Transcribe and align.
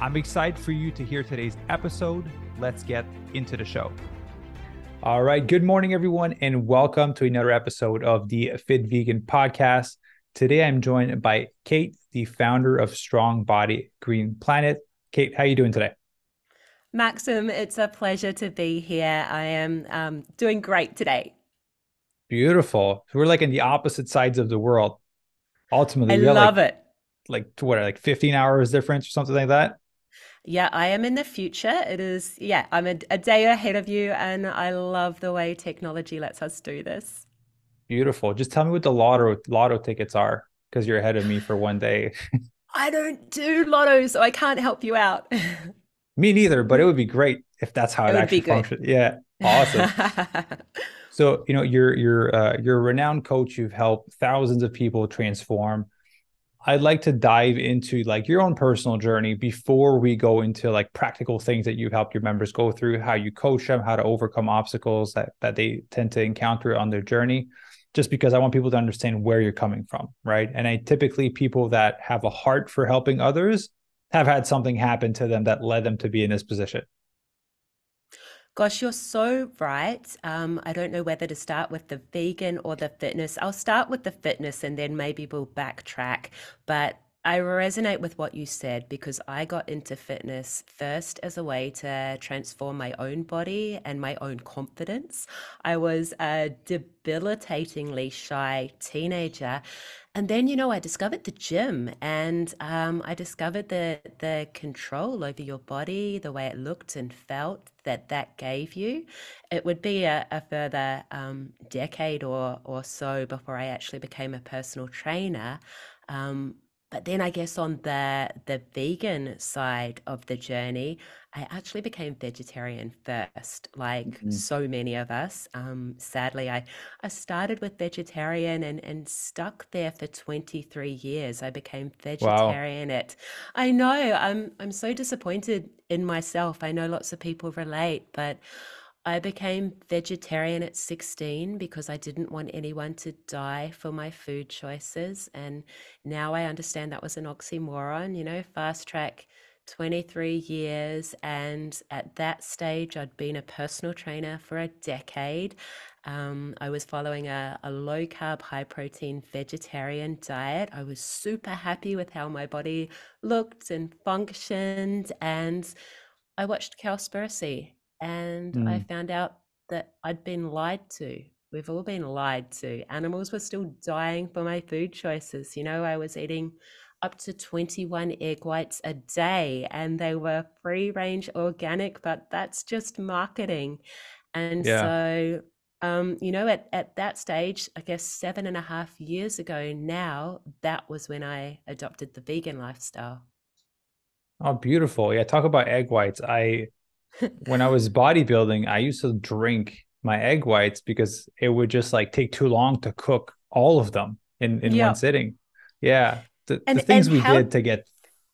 I'm 0.00 0.16
excited 0.16 0.58
for 0.58 0.72
you 0.72 0.90
to 0.92 1.04
hear 1.04 1.22
today's 1.22 1.58
episode. 1.68 2.24
Let's 2.58 2.82
get 2.82 3.04
into 3.34 3.58
the 3.58 3.66
show. 3.66 3.92
All 5.02 5.22
right. 5.22 5.46
Good 5.46 5.62
morning, 5.62 5.92
everyone, 5.92 6.36
and 6.40 6.66
welcome 6.66 7.12
to 7.14 7.26
another 7.26 7.50
episode 7.50 8.02
of 8.02 8.30
the 8.30 8.52
Fit 8.66 8.86
Vegan 8.88 9.20
Podcast. 9.20 9.96
Today, 10.34 10.64
I'm 10.64 10.80
joined 10.80 11.20
by 11.20 11.48
Kate, 11.66 11.98
the 12.12 12.24
founder 12.24 12.78
of 12.78 12.96
Strong 12.96 13.44
Body 13.44 13.92
Green 14.00 14.36
Planet. 14.40 14.78
Kate, 15.12 15.34
how 15.36 15.42
are 15.42 15.46
you 15.46 15.54
doing 15.54 15.70
today? 15.70 15.90
Maxime, 16.94 17.50
it's 17.50 17.76
a 17.76 17.86
pleasure 17.86 18.32
to 18.32 18.48
be 18.48 18.80
here. 18.80 19.26
I 19.28 19.42
am 19.42 19.86
um, 19.90 20.22
doing 20.38 20.62
great 20.62 20.96
today. 20.96 21.34
Beautiful. 22.30 23.04
We're 23.12 23.26
like 23.26 23.42
in 23.42 23.50
the 23.50 23.60
opposite 23.60 24.08
sides 24.08 24.38
of 24.38 24.48
the 24.48 24.58
world. 24.58 24.96
Ultimately, 25.70 26.14
I 26.14 26.32
love 26.32 26.56
like, 26.56 26.70
it. 26.70 26.78
Like 27.28 27.50
what, 27.60 27.78
like 27.78 27.98
15 27.98 28.32
hours 28.32 28.70
difference 28.70 29.06
or 29.06 29.10
something 29.10 29.34
like 29.34 29.48
that? 29.48 29.74
Yeah, 30.44 30.70
I 30.72 30.88
am 30.88 31.04
in 31.04 31.14
the 31.14 31.24
future. 31.24 31.82
It 31.86 32.00
is, 32.00 32.36
yeah, 32.40 32.66
I'm 32.72 32.86
a, 32.86 32.98
a 33.10 33.18
day 33.18 33.44
ahead 33.44 33.76
of 33.76 33.88
you, 33.88 34.12
and 34.12 34.46
I 34.46 34.70
love 34.70 35.20
the 35.20 35.32
way 35.32 35.54
technology 35.54 36.18
lets 36.18 36.40
us 36.40 36.60
do 36.60 36.82
this. 36.82 37.26
Beautiful. 37.88 38.32
Just 38.32 38.50
tell 38.50 38.64
me 38.64 38.70
what 38.70 38.82
the 38.82 38.92
lotto 38.92 39.36
lotto 39.48 39.76
tickets 39.76 40.14
are, 40.14 40.44
because 40.70 40.86
you're 40.86 40.98
ahead 40.98 41.16
of 41.16 41.26
me 41.26 41.40
for 41.40 41.56
one 41.56 41.78
day. 41.78 42.14
I 42.74 42.90
don't 42.90 43.30
do 43.30 43.64
lotto, 43.64 44.06
so 44.06 44.20
I 44.20 44.30
can't 44.30 44.60
help 44.60 44.84
you 44.84 44.96
out. 44.96 45.30
me 46.16 46.32
neither, 46.32 46.62
but 46.62 46.80
it 46.80 46.84
would 46.84 46.96
be 46.96 47.04
great 47.04 47.44
if 47.60 47.74
that's 47.74 47.92
how 47.92 48.06
it, 48.06 48.14
it 48.14 48.18
actually 48.18 48.40
functions. 48.42 48.86
Yeah, 48.86 49.16
awesome. 49.42 49.90
so 51.10 51.44
you 51.48 51.54
know, 51.54 51.62
you're 51.62 51.96
you're 51.96 52.34
uh, 52.34 52.56
you're 52.62 52.78
a 52.78 52.80
renowned 52.80 53.24
coach. 53.24 53.58
You've 53.58 53.72
helped 53.72 54.14
thousands 54.14 54.62
of 54.62 54.72
people 54.72 55.06
transform. 55.08 55.86
I'd 56.66 56.82
like 56.82 57.02
to 57.02 57.12
dive 57.12 57.56
into 57.56 58.02
like 58.02 58.28
your 58.28 58.42
own 58.42 58.54
personal 58.54 58.98
journey 58.98 59.34
before 59.34 59.98
we 59.98 60.14
go 60.14 60.42
into 60.42 60.70
like 60.70 60.92
practical 60.92 61.38
things 61.38 61.64
that 61.64 61.78
you've 61.78 61.92
helped 61.92 62.12
your 62.12 62.22
members 62.22 62.52
go 62.52 62.70
through, 62.70 63.00
how 63.00 63.14
you 63.14 63.32
coach 63.32 63.66
them, 63.66 63.80
how 63.80 63.96
to 63.96 64.02
overcome 64.02 64.48
obstacles 64.48 65.14
that 65.14 65.30
that 65.40 65.56
they 65.56 65.82
tend 65.90 66.12
to 66.12 66.22
encounter 66.22 66.76
on 66.76 66.90
their 66.90 67.00
journey. 67.00 67.48
Just 67.94 68.10
because 68.10 68.34
I 68.34 68.38
want 68.38 68.52
people 68.52 68.70
to 68.70 68.76
understand 68.76 69.24
where 69.24 69.40
you're 69.40 69.52
coming 69.52 69.84
from, 69.88 70.08
right? 70.22 70.48
And 70.54 70.68
I 70.68 70.76
typically 70.76 71.30
people 71.30 71.70
that 71.70 71.98
have 72.00 72.24
a 72.24 72.30
heart 72.30 72.70
for 72.70 72.86
helping 72.86 73.20
others 73.20 73.70
have 74.12 74.26
had 74.26 74.46
something 74.46 74.76
happen 74.76 75.12
to 75.14 75.26
them 75.26 75.44
that 75.44 75.64
led 75.64 75.82
them 75.82 75.96
to 75.98 76.08
be 76.08 76.22
in 76.22 76.30
this 76.30 76.44
position. 76.44 76.82
Gosh, 78.54 78.82
you're 78.82 78.92
so 78.92 79.50
right. 79.58 80.04
Um, 80.24 80.60
I 80.64 80.72
don't 80.72 80.92
know 80.92 81.02
whether 81.02 81.26
to 81.26 81.34
start 81.34 81.70
with 81.70 81.88
the 81.88 82.00
vegan 82.12 82.58
or 82.64 82.76
the 82.76 82.88
fitness. 82.88 83.38
I'll 83.40 83.52
start 83.52 83.88
with 83.88 84.02
the 84.04 84.10
fitness 84.10 84.64
and 84.64 84.76
then 84.76 84.96
maybe 84.96 85.26
we'll 85.26 85.46
backtrack. 85.46 86.26
But 86.66 86.98
I 87.24 87.38
resonate 87.38 88.00
with 88.00 88.18
what 88.18 88.34
you 88.34 88.46
said 88.46 88.88
because 88.88 89.20
I 89.28 89.44
got 89.44 89.68
into 89.68 89.94
fitness 89.94 90.64
first 90.66 91.20
as 91.22 91.36
a 91.38 91.44
way 91.44 91.70
to 91.76 92.18
transform 92.20 92.78
my 92.78 92.92
own 92.98 93.22
body 93.22 93.78
and 93.84 94.00
my 94.00 94.16
own 94.20 94.40
confidence. 94.40 95.26
I 95.64 95.76
was 95.76 96.12
a 96.20 96.50
debilitatingly 96.64 98.10
shy 98.10 98.72
teenager. 98.80 99.62
And 100.14 100.28
then, 100.28 100.48
you 100.48 100.56
know, 100.56 100.70
I 100.72 100.80
discovered 100.80 101.24
the 101.24 101.30
gym 101.30 101.90
and 102.00 102.52
um, 102.60 103.02
I 103.04 103.14
discovered 103.14 103.68
the, 103.68 104.00
the 104.18 104.48
control 104.54 105.22
over 105.22 105.42
your 105.42 105.58
body, 105.58 106.18
the 106.18 106.32
way 106.32 106.46
it 106.46 106.56
looked 106.58 106.96
and 106.96 107.12
felt 107.12 107.69
that 107.84 108.08
that 108.08 108.36
gave 108.36 108.74
you. 108.74 109.06
It 109.50 109.64
would 109.64 109.82
be 109.82 110.04
a, 110.04 110.26
a 110.30 110.40
further 110.40 111.04
um, 111.10 111.52
decade 111.68 112.22
or, 112.24 112.60
or 112.64 112.84
so 112.84 113.26
before 113.26 113.56
I 113.56 113.66
actually 113.66 113.98
became 114.00 114.34
a 114.34 114.40
personal 114.40 114.88
trainer. 114.88 115.60
Um, 116.08 116.56
but 116.90 117.04
then 117.04 117.20
I 117.20 117.30
guess 117.30 117.56
on 117.56 117.78
the 117.82 118.30
the 118.46 118.60
vegan 118.74 119.38
side 119.38 120.00
of 120.06 120.26
the 120.26 120.36
journey, 120.36 120.98
I 121.32 121.46
actually 121.50 121.82
became 121.82 122.16
vegetarian 122.16 122.92
first, 123.04 123.68
like 123.76 124.08
mm-hmm. 124.08 124.30
so 124.30 124.66
many 124.66 124.96
of 124.96 125.10
us. 125.10 125.46
Um, 125.54 125.94
sadly, 125.98 126.50
I 126.50 126.64
I 127.02 127.08
started 127.08 127.60
with 127.60 127.78
vegetarian 127.78 128.64
and 128.64 128.82
and 128.84 129.08
stuck 129.08 129.70
there 129.70 129.92
for 129.92 130.08
23 130.08 130.90
years. 130.90 131.42
I 131.42 131.50
became 131.50 131.92
vegetarian 132.02 132.88
wow. 132.88 132.94
at 132.96 133.16
I 133.54 133.70
know, 133.70 134.12
I'm 134.20 134.50
I'm 134.58 134.72
so 134.72 134.92
disappointed 134.92 135.70
in 135.88 136.04
myself. 136.04 136.58
I 136.62 136.72
know 136.72 136.88
lots 136.88 137.12
of 137.12 137.20
people 137.20 137.52
relate, 137.52 138.06
but 138.12 138.38
I 139.06 139.18
became 139.18 139.72
vegetarian 139.88 140.62
at 140.62 140.76
16 140.76 141.56
because 141.56 141.88
I 141.88 141.96
didn't 141.96 142.30
want 142.30 142.50
anyone 142.52 142.94
to 142.96 143.12
die 143.26 143.70
for 143.70 143.90
my 143.92 144.10
food 144.10 144.50
choices. 144.50 145.30
And 145.32 145.64
now 146.04 146.34
I 146.34 146.44
understand 146.44 146.92
that 146.92 147.02
was 147.02 147.16
an 147.16 147.24
oxymoron, 147.24 148.14
you 148.14 148.24
know, 148.24 148.42
fast 148.54 148.86
track 148.86 149.26
23 149.68 150.36
years. 150.36 151.14
And 151.22 151.80
at 151.90 152.14
that 152.16 152.44
stage, 152.44 152.98
I'd 152.98 153.16
been 153.16 153.36
a 153.36 153.42
personal 153.42 153.94
trainer 153.94 154.38
for 154.38 154.58
a 154.58 154.68
decade. 154.68 155.54
Um, 156.04 156.54
I 156.60 156.68
was 156.68 156.84
following 156.84 157.26
a, 157.26 157.58
a 157.62 157.70
low 157.70 158.04
carb, 158.04 158.42
high 158.42 158.64
protein 158.64 159.22
vegetarian 159.32 160.18
diet. 160.20 160.68
I 160.74 160.82
was 160.82 161.00
super 161.00 161.50
happy 161.50 161.96
with 161.96 162.10
how 162.10 162.28
my 162.28 162.44
body 162.44 162.90
looked 163.22 163.70
and 163.70 163.94
functioned. 164.04 165.12
And 165.22 165.72
I 166.36 166.44
watched 166.44 166.78
Cowspiracy 166.78 167.72
and 168.00 168.54
mm. 168.54 168.68
I 168.68 168.80
found 168.88 169.10
out 169.10 169.38
that 169.68 169.94
I'd 170.04 170.24
been 170.24 170.50
lied 170.50 170.88
to. 170.98 171.22
We've 171.52 171.68
all 171.68 171.82
been 171.82 172.06
lied 172.06 172.52
to. 172.52 172.84
Animals 172.90 173.32
were 173.32 173.40
still 173.40 173.74
dying 173.84 174.28
for 174.28 174.44
my 174.44 174.60
food 174.60 174.92
choices. 174.92 175.56
You 175.56 175.64
know, 175.64 175.82
I 175.82 175.96
was 175.96 176.16
eating 176.16 176.52
up 177.02 177.16
to 177.18 177.32
21 177.32 178.16
egg 178.20 178.44
whites 178.44 178.80
a 178.84 178.94
day 178.94 179.66
and 179.70 179.98
they 179.98 180.14
were 180.14 180.44
free 180.62 180.90
range 180.90 181.30
organic, 181.34 182.02
but 182.02 182.26
that's 182.30 182.62
just 182.62 182.98
marketing. 182.98 183.78
And 184.34 184.64
yeah. 184.64 184.80
so, 184.80 185.40
um, 185.82 186.18
you 186.20 186.30
know, 186.30 186.46
at, 186.46 186.68
at 186.72 186.94
that 186.96 187.18
stage, 187.18 187.68
I 187.74 187.80
guess 187.80 188.02
seven 188.02 188.46
and 188.46 188.56
a 188.56 188.60
half 188.60 189.00
years 189.00 189.38
ago 189.38 189.72
now, 189.72 190.40
that 190.62 190.88
was 190.88 191.08
when 191.08 191.24
I 191.24 191.60
adopted 191.66 192.14
the 192.14 192.20
vegan 192.20 192.58
lifestyle. 192.58 193.22
Oh, 194.42 194.54
beautiful. 194.54 195.12
Yeah. 195.12 195.24
Talk 195.24 195.44
about 195.44 195.68
egg 195.68 195.90
whites. 195.90 196.20
I, 196.20 196.68
when 197.46 197.60
I 197.60 197.68
was 197.68 197.88
bodybuilding, 197.88 198.68
I 198.68 198.78
used 198.78 199.00
to 199.02 199.12
drink 199.12 199.78
my 200.02 200.20
egg 200.20 200.46
whites 200.46 200.80
because 200.80 201.28
it 201.40 201.48
would 201.48 201.70
just 201.70 201.92
like 201.92 202.12
take 202.12 202.32
too 202.32 202.48
long 202.48 202.80
to 202.80 202.92
cook 202.92 203.34
all 203.50 203.80
of 203.80 203.92
them 203.92 204.18
in, 204.40 204.60
in 204.60 204.74
yeah. 204.74 204.86
one 204.86 204.94
sitting. 204.94 205.34
Yeah. 205.80 206.22
The, 206.46 206.62
and, 206.66 206.78
the 206.78 206.82
things 206.82 207.10
we 207.10 207.18
how... 207.18 207.34
did 207.34 207.50
to 207.52 207.62
get 207.62 207.86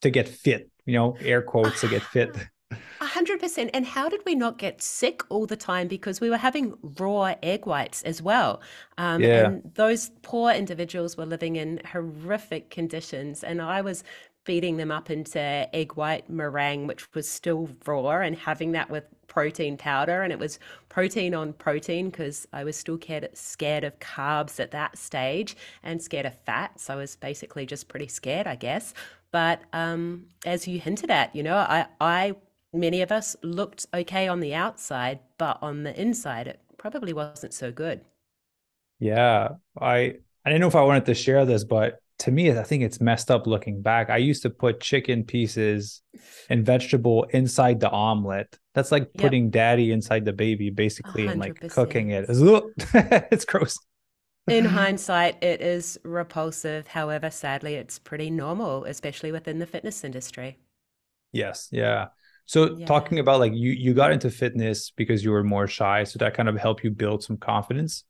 to 0.03 0.11
get 0.11 0.29
fit, 0.29 0.71
you 0.85 0.95
know, 0.95 1.17
air 1.21 1.43
quotes 1.43 1.81
to 1.81 1.89
get 1.89 2.03
fit. 2.03 2.37
A 2.71 3.07
hundred 3.07 3.41
percent. 3.41 3.71
And 3.75 3.87
how 3.87 4.09
did 4.09 4.21
we 4.27 4.35
not 4.35 4.59
get 4.59 4.83
sick 4.83 5.23
all 5.29 5.47
the 5.47 5.57
time? 5.57 5.89
Because 5.89 6.21
we 6.21 6.31
were 6.31 6.37
having 6.37 6.75
raw 6.99 7.35
egg 7.43 7.67
whites 7.67 8.03
as 8.03 8.21
well. 8.21 8.61
Um, 8.99 9.23
yeah. 9.23 9.47
And 9.47 9.63
those 9.75 10.11
poor 10.23 10.53
individuals 10.53 11.17
were 11.17 11.27
living 11.27 11.57
in 11.57 11.81
horrific 11.91 12.71
conditions. 12.71 13.45
And 13.45 13.63
I 13.63 13.81
was 13.83 14.03
feeding 14.47 14.77
them 14.77 14.93
up 14.93 15.11
into 15.11 15.41
egg 15.75 15.97
white 15.97 16.31
meringue, 16.31 16.87
which 16.87 17.13
was 17.15 17.29
still 17.29 17.69
raw, 17.85 18.21
and 18.21 18.37
having 18.37 18.71
that 18.73 18.89
with 18.89 19.05
protein 19.27 19.77
powder. 19.77 20.23
And 20.23 20.33
it 20.33 20.39
was 20.39 20.61
protein 20.89 21.35
on 21.35 21.53
protein 21.53 22.11
because 22.11 22.47
I 22.53 22.63
was 22.63 22.77
still 22.77 22.97
scared 23.35 23.85
of 23.85 23.99
carbs 23.99 24.61
at 24.61 24.71
that 24.71 24.97
stage 24.97 25.57
and 25.83 26.01
scared 26.01 26.27
of 26.27 26.39
fat. 26.47 26.81
So 26.81 26.95
I 26.95 26.97
was 26.97 27.17
basically 27.17 27.67
just 27.67 27.89
pretty 27.89 28.07
scared, 28.07 28.47
I 28.47 28.55
guess. 28.55 28.95
But 29.33 29.63
um, 29.73 30.27
as 30.47 30.69
you 30.69 30.79
hinted 30.79 31.11
at, 31.11 31.35
you 31.35 31.43
know, 31.43 31.57
I, 31.57 31.87
I, 32.01 32.37
many 32.73 33.03
of 33.03 33.11
us 33.11 33.35
looked 33.43 33.87
okay 33.93 34.29
on 34.29 34.39
the 34.39 34.55
outside, 34.55 35.19
but 35.39 35.59
on 35.61 35.83
the 35.83 36.01
inside, 36.01 36.47
it 36.47 36.61
probably 36.79 37.13
wasn't 37.13 37.53
so 37.53 37.73
good. 37.73 38.01
Yeah, 39.01 39.49
I 39.79 40.15
I 40.45 40.51
didn't 40.51 40.61
know 40.61 40.69
if 40.69 40.77
I 40.77 40.83
wanted 40.83 41.07
to 41.07 41.15
share 41.15 41.45
this, 41.45 41.65
but 41.65 41.99
to 42.21 42.31
me, 42.31 42.51
I 42.51 42.63
think 42.63 42.83
it's 42.83 43.01
messed 43.01 43.31
up 43.31 43.47
looking 43.47 43.83
back. 43.83 44.09
I 44.11 44.17
used 44.17 44.43
to 44.43 44.51
put 44.51 44.81
chicken 44.81 45.25
pieces 45.25 46.03
and 46.49 46.65
vegetable 46.65 47.25
inside 47.31 47.81
the 47.81 47.91
omelet. 47.91 48.59
That's 48.75 48.91
like 48.91 49.11
yep. 49.15 49.17
putting 49.17 49.51
daddy 49.51 49.93
inside 49.93 50.25
the 50.25 50.33
baby, 50.33 50.71
basically, 50.71 51.25
100%. 51.25 51.31
and 51.31 51.41
like 51.41 51.69
cooking 51.71 52.11
it. 52.11 52.27
it's 52.29 53.45
gross. 53.45 53.79
In 54.49 54.65
hindsight, 54.77 55.43
it 55.43 55.61
is 55.61 55.99
repulsive. 56.05 56.87
However, 56.87 57.31
sadly, 57.31 57.75
it's 57.75 57.99
pretty 57.99 58.31
normal, 58.31 58.85
especially 58.85 59.33
within 59.33 59.59
the 59.59 59.67
fitness 59.67 60.05
industry. 60.05 60.59
Yes. 61.33 61.69
Yeah. 61.71 62.07
So 62.47 62.77
Yeah. 62.77 62.87
talking 62.87 63.19
about 63.19 63.41
like 63.41 63.53
you 63.53 63.73
you 63.73 63.93
got 63.93 64.13
into 64.13 64.31
fitness 64.31 64.91
because 64.91 65.25
you 65.25 65.33
were 65.33 65.45
more 65.45 65.67
shy, 65.67 66.05
so 66.05 66.19
that 66.21 66.35
kind 66.35 66.49
of 66.49 66.57
helped 66.57 66.85
you 66.85 66.91
build 66.91 67.25
some 67.25 67.37
confidence. 67.37 68.05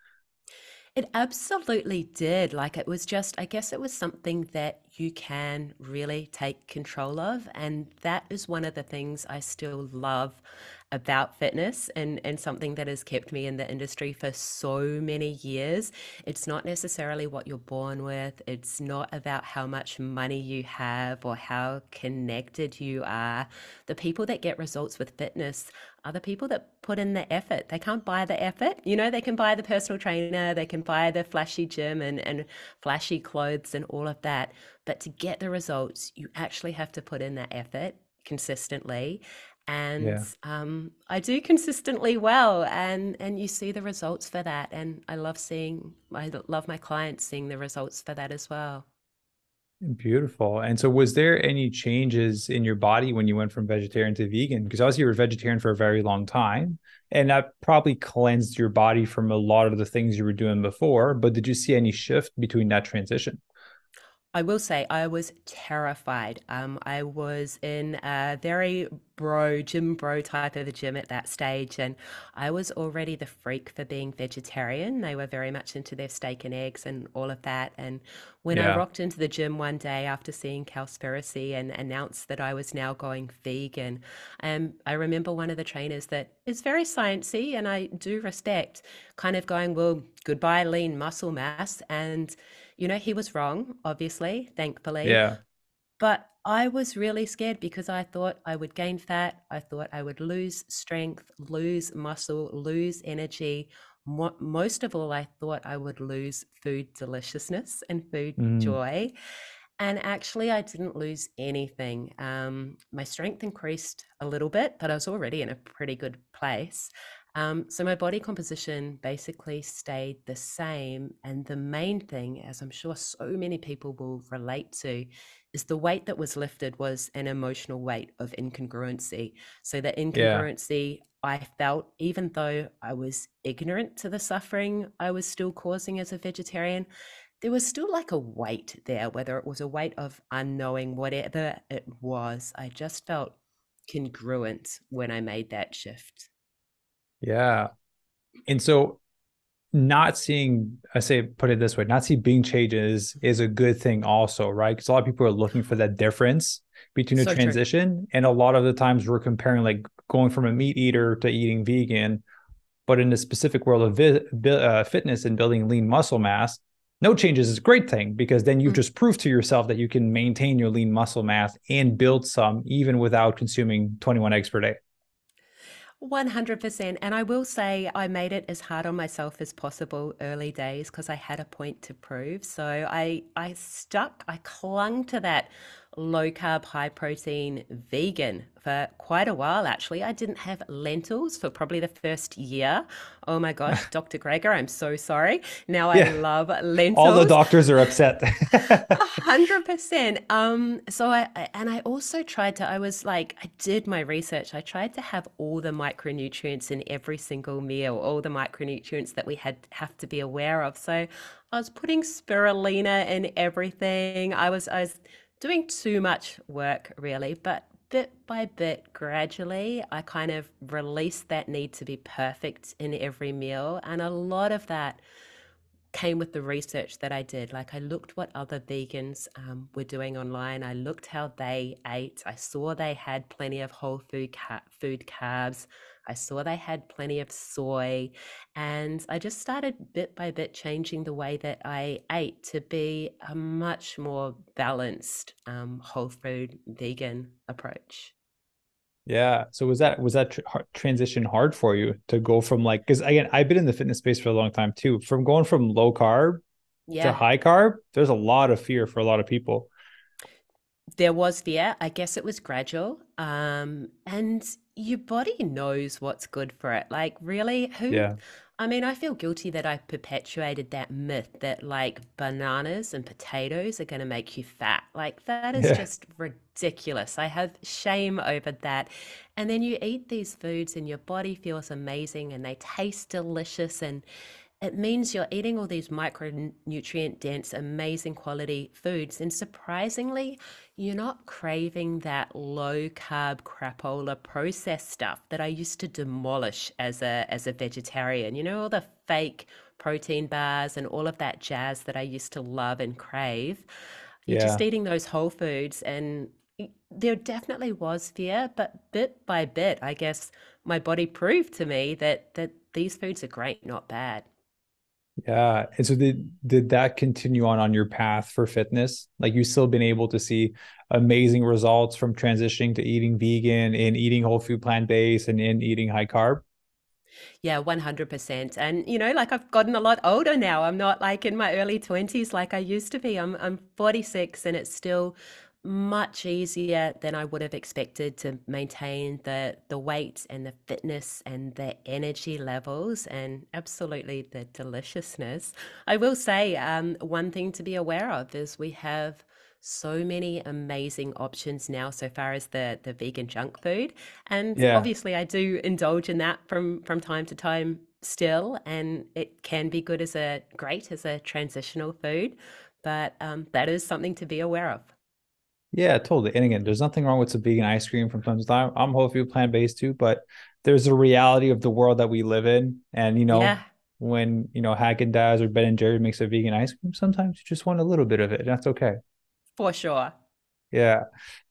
It 0.96 1.10
absolutely 1.12 2.04
did. 2.04 2.54
Like 2.54 2.78
it 2.78 2.86
was 2.86 3.04
just, 3.04 3.38
I 3.38 3.44
guess 3.44 3.70
it 3.74 3.78
was 3.78 3.92
something 3.92 4.48
that 4.54 4.80
you 4.94 5.10
can 5.10 5.74
really 5.78 6.30
take 6.32 6.66
control 6.68 7.20
of. 7.20 7.46
And 7.54 7.88
that 8.00 8.24
is 8.30 8.48
one 8.48 8.64
of 8.64 8.72
the 8.72 8.82
things 8.82 9.26
I 9.28 9.40
still 9.40 9.90
love 9.92 10.40
about 10.92 11.36
fitness 11.38 11.90
and, 11.96 12.18
and 12.24 12.40
something 12.40 12.76
that 12.76 12.86
has 12.88 13.04
kept 13.04 13.30
me 13.30 13.44
in 13.44 13.58
the 13.58 13.70
industry 13.70 14.14
for 14.14 14.32
so 14.32 14.80
many 15.02 15.32
years. 15.42 15.92
It's 16.24 16.46
not 16.46 16.64
necessarily 16.64 17.26
what 17.26 17.46
you're 17.46 17.58
born 17.58 18.02
with, 18.02 18.40
it's 18.46 18.80
not 18.80 19.10
about 19.12 19.44
how 19.44 19.66
much 19.66 19.98
money 19.98 20.40
you 20.40 20.62
have 20.62 21.26
or 21.26 21.36
how 21.36 21.82
connected 21.90 22.80
you 22.80 23.02
are. 23.04 23.48
The 23.84 23.96
people 23.96 24.24
that 24.26 24.40
get 24.40 24.58
results 24.58 24.98
with 24.98 25.10
fitness 25.18 25.70
are 26.06 26.12
the 26.12 26.20
people 26.20 26.48
that 26.48 26.75
put 26.86 26.98
in 26.98 27.14
the 27.14 27.30
effort. 27.32 27.68
They 27.68 27.78
can't 27.78 28.04
buy 28.04 28.24
the 28.24 28.40
effort. 28.42 28.76
You 28.84 28.96
know, 28.96 29.10
they 29.10 29.20
can 29.20 29.36
buy 29.36 29.54
the 29.54 29.62
personal 29.62 29.98
trainer, 29.98 30.54
they 30.54 30.66
can 30.66 30.82
buy 30.82 31.10
the 31.10 31.24
flashy 31.24 31.66
gym 31.66 32.00
and, 32.02 32.20
and 32.20 32.44
flashy 32.82 33.20
clothes 33.20 33.74
and 33.74 33.84
all 33.86 34.08
of 34.08 34.20
that. 34.22 34.52
But 34.84 35.00
to 35.00 35.08
get 35.10 35.40
the 35.40 35.50
results, 35.50 36.12
you 36.14 36.28
actually 36.34 36.72
have 36.72 36.92
to 36.92 37.02
put 37.02 37.22
in 37.22 37.34
that 37.36 37.48
effort 37.52 37.94
consistently. 38.24 39.20
And 39.68 40.06
Yeah. 40.06 40.26
um, 40.44 40.92
I 41.08 41.18
do 41.20 41.40
consistently 41.40 42.16
well, 42.16 42.64
and 42.64 43.16
and 43.20 43.40
you 43.40 43.48
see 43.48 43.72
the 43.72 43.82
results 43.82 44.28
for 44.30 44.42
that. 44.44 44.68
And 44.72 45.02
I 45.08 45.16
love 45.16 45.38
seeing, 45.38 45.94
I 46.14 46.30
love 46.48 46.68
my 46.68 46.76
clients 46.78 47.24
seeing 47.24 47.48
the 47.48 47.58
results 47.58 48.00
for 48.02 48.14
that 48.14 48.30
as 48.32 48.48
well. 48.48 48.86
Beautiful. 49.96 50.60
And 50.60 50.80
so 50.80 50.88
was 50.88 51.12
there 51.12 51.44
any 51.44 51.68
changes 51.68 52.48
in 52.48 52.64
your 52.64 52.74
body 52.76 53.12
when 53.12 53.28
you 53.28 53.36
went 53.36 53.52
from 53.52 53.66
vegetarian 53.66 54.14
to 54.14 54.26
vegan? 54.26 54.64
Because 54.64 54.80
obviously 54.80 55.02
you 55.02 55.06
were 55.06 55.12
vegetarian 55.12 55.60
for 55.60 55.70
a 55.70 55.76
very 55.76 56.02
long 56.02 56.24
time, 56.24 56.78
and 57.10 57.28
that 57.28 57.50
probably 57.60 57.94
cleansed 57.94 58.58
your 58.58 58.70
body 58.70 59.04
from 59.04 59.30
a 59.30 59.36
lot 59.36 59.66
of 59.66 59.76
the 59.76 59.84
things 59.84 60.16
you 60.16 60.24
were 60.24 60.32
doing 60.32 60.62
before. 60.62 61.12
But 61.12 61.34
did 61.34 61.46
you 61.46 61.52
see 61.52 61.74
any 61.74 61.92
shift 61.92 62.32
between 62.40 62.68
that 62.68 62.86
transition? 62.86 63.38
I 64.36 64.42
will 64.42 64.58
say 64.58 64.84
I 64.90 65.06
was 65.06 65.32
terrified. 65.46 66.40
Um, 66.50 66.78
I 66.82 67.02
was 67.02 67.58
in 67.62 67.94
a 68.02 68.38
very 68.42 68.86
bro, 69.16 69.62
gym 69.62 69.94
bro 69.94 70.20
type 70.20 70.56
of 70.56 70.68
a 70.68 70.72
gym 70.72 70.94
at 70.94 71.08
that 71.08 71.26
stage, 71.26 71.78
and 71.78 71.96
I 72.34 72.50
was 72.50 72.70
already 72.72 73.16
the 73.16 73.24
freak 73.24 73.70
for 73.70 73.86
being 73.86 74.12
vegetarian. 74.12 75.00
They 75.00 75.16
were 75.16 75.26
very 75.26 75.50
much 75.50 75.74
into 75.74 75.96
their 75.96 76.10
steak 76.10 76.44
and 76.44 76.52
eggs 76.52 76.84
and 76.84 77.08
all 77.14 77.30
of 77.30 77.40
that. 77.42 77.72
And 77.78 78.00
when 78.42 78.58
I 78.58 78.68
Yeah. 78.68 78.68
rocked 78.68 79.00
into 79.00 79.18
the 79.18 79.26
gym 79.28 79.56
one 79.56 79.78
day 79.78 80.04
after 80.04 80.32
seeing 80.32 80.66
Cowspiracy 80.66 81.52
and 81.54 81.70
announced 81.70 82.28
that 82.28 82.40
I 82.40 82.52
was 82.52 82.74
now 82.74 82.92
going 82.92 83.30
vegan, 83.42 84.00
um, 84.42 84.74
I 84.84 84.92
remember 84.92 85.32
one 85.32 85.48
of 85.50 85.56
the 85.56 85.64
trainers 85.64 86.06
that 86.06 86.32
is 86.44 86.60
very 86.60 86.84
sciencey 86.84 87.54
and 87.54 87.66
I 87.66 87.86
do 87.86 88.20
respect, 88.20 88.82
kind 89.16 89.34
of 89.34 89.46
going, 89.46 89.74
"Well, 89.74 90.02
goodbye 90.24 90.64
lean 90.64 90.98
muscle 90.98 91.32
mass," 91.32 91.82
and 91.88 92.36
you 92.76 92.88
know, 92.88 92.98
he 92.98 93.14
was 93.14 93.34
wrong, 93.34 93.78
obviously, 93.84 94.50
thankfully, 94.56 95.18
Yeah. 95.18 95.42
but 95.98 96.28
I 96.44 96.68
was 96.68 96.96
really 96.96 97.26
scared 97.26 97.60
because 97.60 97.88
I 97.88 98.04
thought 98.04 98.40
I 98.46 98.56
would 98.56 98.74
gain 98.74 98.98
fat. 98.98 99.44
I 99.50 99.60
thought 99.60 99.90
I 99.92 100.02
would 100.02 100.20
lose 100.20 100.64
strength, 100.72 101.30
lose 101.38 101.94
muscle, 101.94 102.50
lose 102.52 103.02
energy. 103.04 103.70
Mo- 104.06 104.36
most 104.40 104.84
of 104.84 104.94
all, 104.94 105.12
I 105.12 105.24
thought 105.40 105.66
I 105.66 105.76
would 105.76 106.00
lose 106.00 106.44
food 106.62 106.94
deliciousness 106.94 107.82
and 107.90 108.10
food 108.12 108.38
Mm, 108.38 108.60
joy. 108.60 109.12
And 109.78 109.98
actually, 110.04 110.50
I 110.50 110.62
didn't 110.62 110.96
lose 110.96 111.28
anything. 111.38 112.14
Um, 112.18 112.78
my 112.92 113.04
strength 113.04 113.42
increased 113.42 114.06
a 114.20 114.26
little 114.28 114.48
bit, 114.48 114.76
but 114.80 114.90
I 114.90 114.94
was 114.94 115.06
already 115.08 115.42
in 115.42 115.50
a 115.50 115.54
pretty 115.56 115.96
good 115.96 116.18
place. 116.32 116.88
Um, 117.36 117.66
so 117.68 117.84
my 117.84 117.94
body 117.94 118.18
composition 118.18 118.98
basically 119.02 119.60
stayed 119.60 120.16
the 120.24 120.34
same. 120.34 121.12
And 121.22 121.44
the 121.44 121.56
main 121.56 122.00
thing, 122.00 122.42
as 122.42 122.62
I'm 122.62 122.70
sure 122.70 122.96
so 122.96 123.26
many 123.26 123.58
people 123.58 123.92
will 123.92 124.22
relate 124.30 124.72
to, 124.80 125.04
is 125.52 125.64
the 125.64 125.76
weight 125.76 126.06
that 126.06 126.16
was 126.16 126.36
lifted 126.36 126.78
was 126.78 127.10
an 127.14 127.26
emotional 127.26 127.82
weight 127.82 128.12
of 128.18 128.34
incongruency. 128.38 129.34
So 129.62 129.82
the 129.82 129.92
yeah. 129.96 130.02
incongruency 130.02 131.00
I 131.22 131.46
felt, 131.58 131.92
even 131.98 132.30
though 132.32 132.68
I 132.82 132.94
was 132.94 133.28
ignorant 133.44 133.98
to 133.98 134.08
the 134.08 134.18
suffering 134.18 134.86
I 134.98 135.10
was 135.10 135.26
still 135.26 135.52
causing 135.52 136.00
as 136.00 136.12
a 136.12 136.18
vegetarian, 136.18 136.86
there 137.42 137.50
was 137.50 137.66
still 137.66 137.90
like 137.92 138.12
a 138.12 138.18
weight 138.18 138.80
there, 138.86 139.10
whether 139.10 139.36
it 139.36 139.46
was 139.46 139.60
a 139.60 139.68
weight 139.68 139.92
of 139.98 140.22
unknowing, 140.30 140.96
whatever 140.96 141.58
it 141.68 141.84
was. 142.00 142.52
I 142.56 142.70
just 142.70 143.06
felt 143.06 143.34
congruent 143.92 144.80
when 144.88 145.10
I 145.10 145.20
made 145.20 145.50
that 145.50 145.74
shift. 145.74 146.30
Yeah. 147.26 147.68
And 148.48 148.62
so 148.62 149.00
not 149.72 150.16
seeing, 150.16 150.78
I 150.94 151.00
say, 151.00 151.22
put 151.22 151.50
it 151.50 151.58
this 151.58 151.76
way, 151.76 151.84
not 151.84 152.04
seeing 152.04 152.20
big 152.20 152.44
changes 152.44 153.16
is 153.20 153.40
a 153.40 153.48
good 153.48 153.78
thing 153.78 154.04
also, 154.04 154.48
right? 154.48 154.74
Because 154.74 154.88
a 154.88 154.92
lot 154.92 155.00
of 155.00 155.06
people 155.06 155.26
are 155.26 155.32
looking 155.32 155.62
for 155.62 155.74
that 155.74 155.96
difference 155.96 156.62
between 156.94 157.18
a 157.18 157.24
So 157.24 157.34
true. 157.34 157.42
transition. 157.42 158.06
And 158.12 158.24
a 158.24 158.30
lot 158.30 158.54
of 158.54 158.64
the 158.64 158.72
times 158.72 159.06
we're 159.06 159.18
comparing 159.18 159.64
like 159.64 159.86
going 160.08 160.30
from 160.30 160.46
a 160.46 160.52
meat 160.52 160.76
eater 160.78 161.16
to 161.16 161.28
eating 161.28 161.64
vegan. 161.64 162.22
But 162.86 163.00
in 163.00 163.10
the 163.10 163.16
specific 163.16 163.66
world 163.66 163.82
of 163.82 163.96
vi- 163.96 164.50
uh, 164.50 164.84
fitness 164.84 165.24
and 165.24 165.36
building 165.36 165.68
lean 165.68 165.88
muscle 165.88 166.20
mass, 166.20 166.58
no 167.02 167.14
changes 167.14 167.48
is 167.50 167.58
a 167.58 167.60
great 167.60 167.90
thing 167.90 168.14
because 168.14 168.44
then 168.44 168.60
you've 168.60 168.72
Mm. 168.72 168.76
just 168.76 168.94
proved 168.94 169.20
to 169.20 169.28
yourself 169.28 169.66
that 169.68 169.76
you 169.76 169.88
can 169.88 170.12
maintain 170.12 170.58
your 170.58 170.70
lean 170.70 170.92
muscle 170.92 171.24
mass 171.24 171.58
and 171.68 171.98
build 171.98 172.26
some 172.26 172.62
even 172.66 172.98
without 172.98 173.36
consuming 173.36 173.96
21 174.00 174.32
eggs 174.32 174.48
per 174.48 174.60
day. 174.60 174.76
100%. 176.10 176.96
And 177.02 177.14
I 177.14 177.22
will 177.22 177.44
say 177.44 177.90
I 177.94 178.08
made 178.08 178.32
it 178.32 178.44
as 178.48 178.60
hard 178.60 178.86
on 178.86 178.96
myself 178.96 179.36
as 179.40 179.52
possible 179.52 180.14
early 180.20 180.52
days 180.52 180.90
because 180.90 181.08
I 181.08 181.14
had 181.14 181.40
a 181.40 181.44
point 181.44 181.82
to 181.82 181.94
prove. 181.94 182.44
So 182.44 182.64
I 182.90 183.24
I 183.36 183.54
stuck, 183.54 184.24
I 184.28 184.38
clung 184.42 185.04
to 185.06 185.20
that 185.20 185.50
low 185.96 186.30
carb, 186.30 186.64
high 186.64 186.88
protein 186.90 187.64
vegan 187.90 188.44
for 188.60 188.88
quite 188.98 189.28
a 189.28 189.34
while 189.34 189.66
actually. 189.66 190.02
I 190.02 190.12
didn't 190.12 190.38
have 190.38 190.62
lentils 190.68 191.36
for 191.38 191.48
probably 191.50 191.80
the 191.80 191.88
first 191.88 192.36
year. 192.36 192.84
Oh 193.26 193.38
my 193.38 193.52
gosh, 193.52 193.82
Dr. 193.90 194.18
Greger, 194.18 194.54
I'm 194.54 194.68
so 194.68 194.94
sorry. 194.96 195.40
Now 195.68 195.88
I 195.90 195.96
Yeah. 195.98 196.10
love 196.12 196.48
lentils. 196.62 197.06
All 197.06 197.14
the 197.14 197.24
doctors 197.24 197.70
are 197.70 197.78
upset. 197.78 198.22
A 198.52 198.98
hundred 199.22 199.64
percent. 199.64 200.18
Um, 200.30 200.80
so 200.88 201.08
I 201.08 201.28
and 201.54 201.70
I 201.70 201.80
also 201.80 202.22
tried 202.22 202.56
to, 202.56 202.68
I 202.68 202.78
was 202.78 203.04
like, 203.04 203.36
I 203.42 203.50
did 203.58 203.86
my 203.86 204.00
research. 204.00 204.54
I 204.54 204.60
tried 204.60 204.92
to 204.94 205.00
have 205.00 205.26
all 205.38 205.60
the 205.60 205.70
micronutrients 205.70 206.70
in 206.70 206.82
every 206.88 207.18
single 207.18 207.60
meal, 207.60 207.96
all 207.96 208.20
the 208.20 208.28
micronutrients 208.28 209.14
that 209.14 209.26
we 209.26 209.36
had 209.36 209.56
have 209.70 209.96
to 209.98 210.06
be 210.06 210.20
aware 210.20 210.62
of. 210.62 210.76
So 210.76 210.92
I 211.52 211.56
was 211.56 211.70
putting 211.70 212.02
spirulina 212.02 213.06
in 213.08 213.32
everything. 213.36 214.34
I 214.34 214.50
was 214.50 214.68
I 214.68 214.80
was 214.82 214.98
doing 215.40 215.66
too 215.66 216.00
much 216.00 216.40
work 216.48 216.92
really, 216.98 217.34
but 217.34 217.66
bit 217.88 218.12
by 218.26 218.46
bit, 218.46 218.92
gradually, 218.92 219.84
I 219.92 220.02
kind 220.02 220.30
of 220.30 220.48
released 220.60 221.28
that 221.28 221.48
need 221.48 221.72
to 221.74 221.84
be 221.84 221.96
perfect 221.98 222.74
in 222.78 222.94
every 222.94 223.32
meal. 223.32 223.80
And 223.84 224.02
a 224.02 224.10
lot 224.10 224.52
of 224.52 224.66
that 224.66 225.00
came 225.92 226.18
with 226.18 226.32
the 226.32 226.42
research 226.42 226.98
that 226.98 227.12
I 227.12 227.22
did. 227.22 227.52
Like 227.52 227.72
I 227.74 227.78
looked 227.78 228.16
what 228.16 228.30
other 228.34 228.60
vegans 228.60 229.28
um, 229.36 229.68
were 229.74 229.84
doing 229.84 230.16
online. 230.18 230.62
I 230.62 230.74
looked 230.74 231.06
how 231.06 231.32
they 231.36 231.76
ate. 231.86 232.22
I 232.26 232.34
saw 232.34 232.74
they 232.74 232.94
had 232.94 233.28
plenty 233.28 233.60
of 233.60 233.70
whole 233.70 234.02
food 234.10 234.36
food 234.78 235.06
carbs. 235.06 235.66
I 236.06 236.14
saw 236.14 236.42
they 236.42 236.56
had 236.56 236.88
plenty 236.88 237.20
of 237.20 237.30
soy, 237.30 238.10
and 238.54 239.04
I 239.08 239.18
just 239.18 239.40
started 239.40 239.74
bit 239.92 240.14
by 240.14 240.30
bit 240.30 240.54
changing 240.54 241.04
the 241.04 241.14
way 241.14 241.36
that 241.38 241.62
I 241.64 242.00
ate 242.10 242.42
to 242.44 242.60
be 242.60 243.10
a 243.28 243.34
much 243.34 243.98
more 243.98 244.34
balanced 244.54 245.34
um, 245.46 245.80
whole 245.82 246.08
food 246.08 246.58
vegan 246.66 247.32
approach. 247.48 248.14
Yeah. 249.06 249.44
So 249.52 249.66
was 249.66 249.78
that 249.78 250.00
was 250.00 250.14
that 250.14 250.32
tr- 250.32 250.40
transition 250.74 251.24
hard 251.24 251.54
for 251.54 251.76
you 251.76 251.94
to 252.08 252.18
go 252.18 252.40
from 252.40 252.64
like 252.64 252.84
because 252.84 253.00
again 253.00 253.28
I've 253.32 253.48
been 253.48 253.56
in 253.56 253.66
the 253.66 253.72
fitness 253.72 253.98
space 253.98 254.18
for 254.18 254.30
a 254.30 254.32
long 254.32 254.50
time 254.50 254.72
too. 254.76 255.00
From 255.00 255.22
going 255.22 255.44
from 255.44 255.68
low 255.68 255.92
carb 255.92 256.40
to 256.88 257.12
high 257.12 257.38
carb, 257.38 257.74
there's 257.94 258.08
a 258.08 258.14
lot 258.14 258.50
of 258.50 258.60
fear 258.60 258.86
for 258.86 259.00
a 259.00 259.04
lot 259.04 259.20
of 259.20 259.26
people. 259.26 259.68
There 260.96 261.12
was 261.12 261.40
fear. 261.40 261.76
I 261.80 261.88
guess 261.88 262.16
it 262.16 262.24
was 262.24 262.40
gradual. 262.40 262.98
Um, 263.18 263.88
and 264.06 264.44
your 264.76 264.98
body 264.98 265.36
knows 265.42 266.00
what's 266.00 266.26
good 266.26 266.52
for 266.52 266.72
it. 266.74 266.86
Like, 266.90 267.16
really, 267.20 267.68
who? 267.78 267.90
Yeah. 267.90 268.16
I 268.58 268.66
mean, 268.66 268.84
I 268.84 268.94
feel 268.94 269.14
guilty 269.14 269.50
that 269.50 269.66
I 269.66 269.78
perpetuated 269.78 270.70
that 270.70 270.90
myth 270.90 271.28
that 271.40 271.62
like 271.62 272.00
bananas 272.16 272.94
and 272.94 273.04
potatoes 273.04 273.80
are 273.80 273.84
going 273.84 274.00
to 274.00 274.06
make 274.06 274.36
you 274.38 274.44
fat. 274.44 274.84
Like, 274.94 275.24
that 275.26 275.54
is 275.54 275.70
Yeah. 275.70 275.72
just 275.72 276.06
ridiculous. 276.18 277.18
I 277.18 277.26
have 277.26 277.56
shame 277.62 278.18
over 278.20 278.52
that. 278.52 278.88
And 279.36 279.50
then 279.50 279.62
you 279.62 279.78
eat 279.82 280.08
these 280.08 280.34
foods 280.34 280.76
and 280.76 280.88
your 280.88 280.98
body 280.98 281.34
feels 281.34 281.70
amazing 281.70 282.32
and 282.32 282.44
they 282.44 282.56
taste 282.56 283.10
delicious 283.10 283.82
and 283.82 284.04
it 284.62 284.76
means 284.76 285.14
you're 285.14 285.28
eating 285.30 285.58
all 285.58 285.66
these 285.66 285.88
micronutrient 285.88 287.20
dense, 287.20 287.52
amazing 287.52 288.14
quality 288.14 288.70
foods. 288.74 289.20
And 289.20 289.32
surprisingly, 289.32 290.38
you're 290.76 290.94
not 290.94 291.26
craving 291.26 292.00
that 292.00 292.34
low 292.34 292.88
carb 292.88 293.42
crapola 293.42 294.22
processed 294.22 294.90
stuff 294.90 295.20
that 295.28 295.40
I 295.40 295.46
used 295.46 295.78
to 295.80 295.88
demolish 295.88 296.72
as 296.78 297.02
a 297.02 297.26
as 297.28 297.46
a 297.46 297.52
vegetarian. 297.52 298.34
You 298.34 298.42
know, 298.44 298.62
all 298.62 298.68
the 298.70 298.84
fake 299.06 299.46
protein 299.78 300.26
bars 300.26 300.76
and 300.76 300.86
all 300.86 301.06
of 301.06 301.18
that 301.18 301.40
jazz 301.40 301.82
that 301.82 301.96
I 301.96 302.02
used 302.02 302.32
to 302.32 302.40
love 302.40 302.80
and 302.80 302.96
crave. 302.98 303.64
You're 304.26 304.36
Yeah. 304.36 304.38
just 304.38 304.60
eating 304.60 304.84
those 304.84 305.06
whole 305.06 305.30
foods 305.30 305.82
and 305.82 306.30
there 306.90 307.16
definitely 307.16 307.72
was 307.72 308.10
fear, 308.10 308.50
but 308.56 308.90
bit 308.92 309.24
by 309.26 309.44
bit, 309.44 309.78
I 309.82 309.94
guess 309.94 310.32
my 310.64 310.78
body 310.78 311.06
proved 311.06 311.52
to 311.54 311.66
me 311.66 311.94
that 311.96 312.34
that 312.34 312.52
these 312.72 312.96
foods 312.96 313.22
are 313.24 313.28
great, 313.28 313.64
not 313.66 313.88
bad. 313.88 314.24
Yeah. 315.24 315.66
And 315.78 315.86
so 315.86 315.94
did 315.94 316.30
did 316.46 316.68
that 316.70 316.96
continue 316.96 317.46
on 317.46 317.58
on 317.58 317.72
your 317.72 317.86
path 317.86 318.30
for 318.30 318.46
fitness? 318.46 319.08
Like 319.18 319.32
you 319.34 319.44
still 319.44 319.66
been 319.66 319.82
able 319.82 320.08
to 320.08 320.18
see 320.18 320.52
amazing 320.90 321.42
results 321.42 321.96
from 321.96 322.14
transitioning 322.14 322.74
to 322.74 322.82
eating 322.82 323.18
vegan 323.18 323.74
and 323.74 323.96
eating 323.96 324.22
whole 324.22 324.38
food 324.40 324.60
plant-based 324.60 325.28
and 325.28 325.40
in 325.40 325.62
eating 325.62 325.88
high 325.88 326.06
carb? 326.06 326.42
Yeah, 327.42 327.60
100%. 327.60 328.58
And 328.58 328.86
you 328.86 328.98
know, 328.98 329.10
like 329.12 329.32
I've 329.32 329.50
gotten 329.50 329.74
a 329.74 329.80
lot 329.80 330.00
older 330.04 330.36
now. 330.36 330.62
I'm 330.64 330.76
not 330.76 331.00
like 331.00 331.24
in 331.24 331.36
my 331.36 331.54
early 331.56 331.78
20s 331.78 332.32
like 332.32 332.52
I 332.52 332.58
used 332.58 332.92
to 332.92 332.98
be. 332.98 333.16
I'm 333.16 333.36
I'm 333.40 333.58
46 333.76 334.44
and 334.44 334.56
it's 334.56 334.74
still 334.74 335.16
much 335.66 336.24
easier 336.26 336.94
than 337.00 337.14
I 337.14 337.24
would 337.24 337.42
have 337.42 337.54
expected 337.54 338.16
to 338.18 338.38
maintain 338.46 339.20
the 339.24 339.58
the 339.68 339.78
weight 339.78 340.26
and 340.30 340.46
the 340.46 340.54
fitness 340.66 341.22
and 341.26 341.54
the 341.56 341.76
energy 341.86 342.38
levels 342.38 343.06
and 343.08 343.46
absolutely 343.54 344.22
the 344.22 344.44
deliciousness. 344.46 345.52
I 345.86 345.96
will 345.98 346.16
say, 346.16 346.56
um, 346.56 346.96
one 347.00 347.30
thing 347.30 347.52
to 347.52 347.62
be 347.62 347.74
aware 347.74 348.10
of 348.10 348.34
is 348.34 348.58
we 348.58 348.70
have 348.72 349.24
so 349.60 350.04
many 350.04 350.40
amazing 350.40 351.12
options 351.16 351.68
now 351.68 351.90
so 351.90 352.08
far 352.08 352.32
as 352.32 352.48
the 352.48 352.78
the 352.82 352.92
vegan 352.92 353.26
junk 353.26 353.60
food. 353.62 353.92
And 354.28 354.56
Yeah. 354.56 354.70
obviously 354.72 355.14
I 355.14 355.24
do 355.24 355.60
indulge 355.64 356.08
in 356.08 356.18
that 356.18 356.40
from 356.48 356.82
from 356.84 357.00
time 357.00 357.26
to 357.26 357.34
time 357.34 357.80
still, 358.02 358.58
and 358.66 359.06
it 359.14 359.42
can 359.42 359.68
be 359.68 359.80
good 359.80 360.00
as 360.02 360.14
a 360.16 360.42
great 360.56 360.92
as 360.92 361.04
a 361.04 361.18
transitional 361.20 361.92
food, 361.92 362.36
but 362.82 363.16
um, 363.20 363.46
that 363.52 363.68
is 363.68 363.86
something 363.86 364.14
to 364.16 364.26
be 364.26 364.40
aware 364.40 364.70
of. 364.70 364.95
Yeah, 365.72 365.98
totally. 365.98 366.34
And 366.34 366.44
again, 366.44 366.64
there's 366.64 366.80
nothing 366.80 367.04
wrong 367.04 367.18
with 367.18 367.30
some 367.30 367.42
vegan 367.42 367.64
ice 367.64 367.88
cream 367.88 368.08
from 368.08 368.22
time 368.22 368.38
to 368.38 368.44
time. 368.44 368.72
I'm 368.76 368.92
whole 368.92 369.08
food 369.08 369.30
plant-based 369.30 369.78
too, 369.78 369.94
but 369.94 370.20
there's 370.64 370.86
a 370.86 370.94
reality 370.94 371.50
of 371.50 371.60
the 371.60 371.70
world 371.70 371.98
that 371.98 372.08
we 372.08 372.22
live 372.22 372.46
in. 372.46 372.80
And 372.94 373.18
you 373.18 373.24
know, 373.26 373.40
Yeah, 373.40 373.60
when 373.98 374.48
you 374.54 374.62
know 374.62 374.74
Haagen-Dazs 374.74 375.40
or 375.40 375.48
Ben 375.48 375.66
and 375.66 375.78
Jerry 375.78 375.98
makes 375.98 376.20
a 376.20 376.26
vegan 376.26 376.54
ice 376.54 376.72
cream, 376.74 376.94
sometimes 376.94 377.38
you 377.38 377.44
just 377.46 377.66
want 377.66 377.80
a 377.80 377.84
little 377.84 378.04
bit 378.06 378.20
of 378.20 378.32
it, 378.32 378.40
and 378.40 378.48
that's 378.48 378.66
okay. 378.66 378.96
for 379.56 379.72
sure. 379.72 380.12
Yeah. 380.70 381.04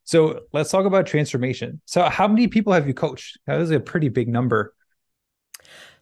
So 0.03 0.41
let's 0.53 0.69
talk 0.71 0.85
about 0.85 1.07
transformation. 1.07 1.81
So 1.85 2.03
how 2.09 2.27
many 2.27 2.47
people 2.47 2.73
have 2.73 2.87
you 2.87 2.93
coached? 2.93 3.39
That 3.47 3.59
is 3.61 3.71
a 3.71 3.79
pretty 3.79 4.09
big 4.09 4.27
number. 4.27 4.73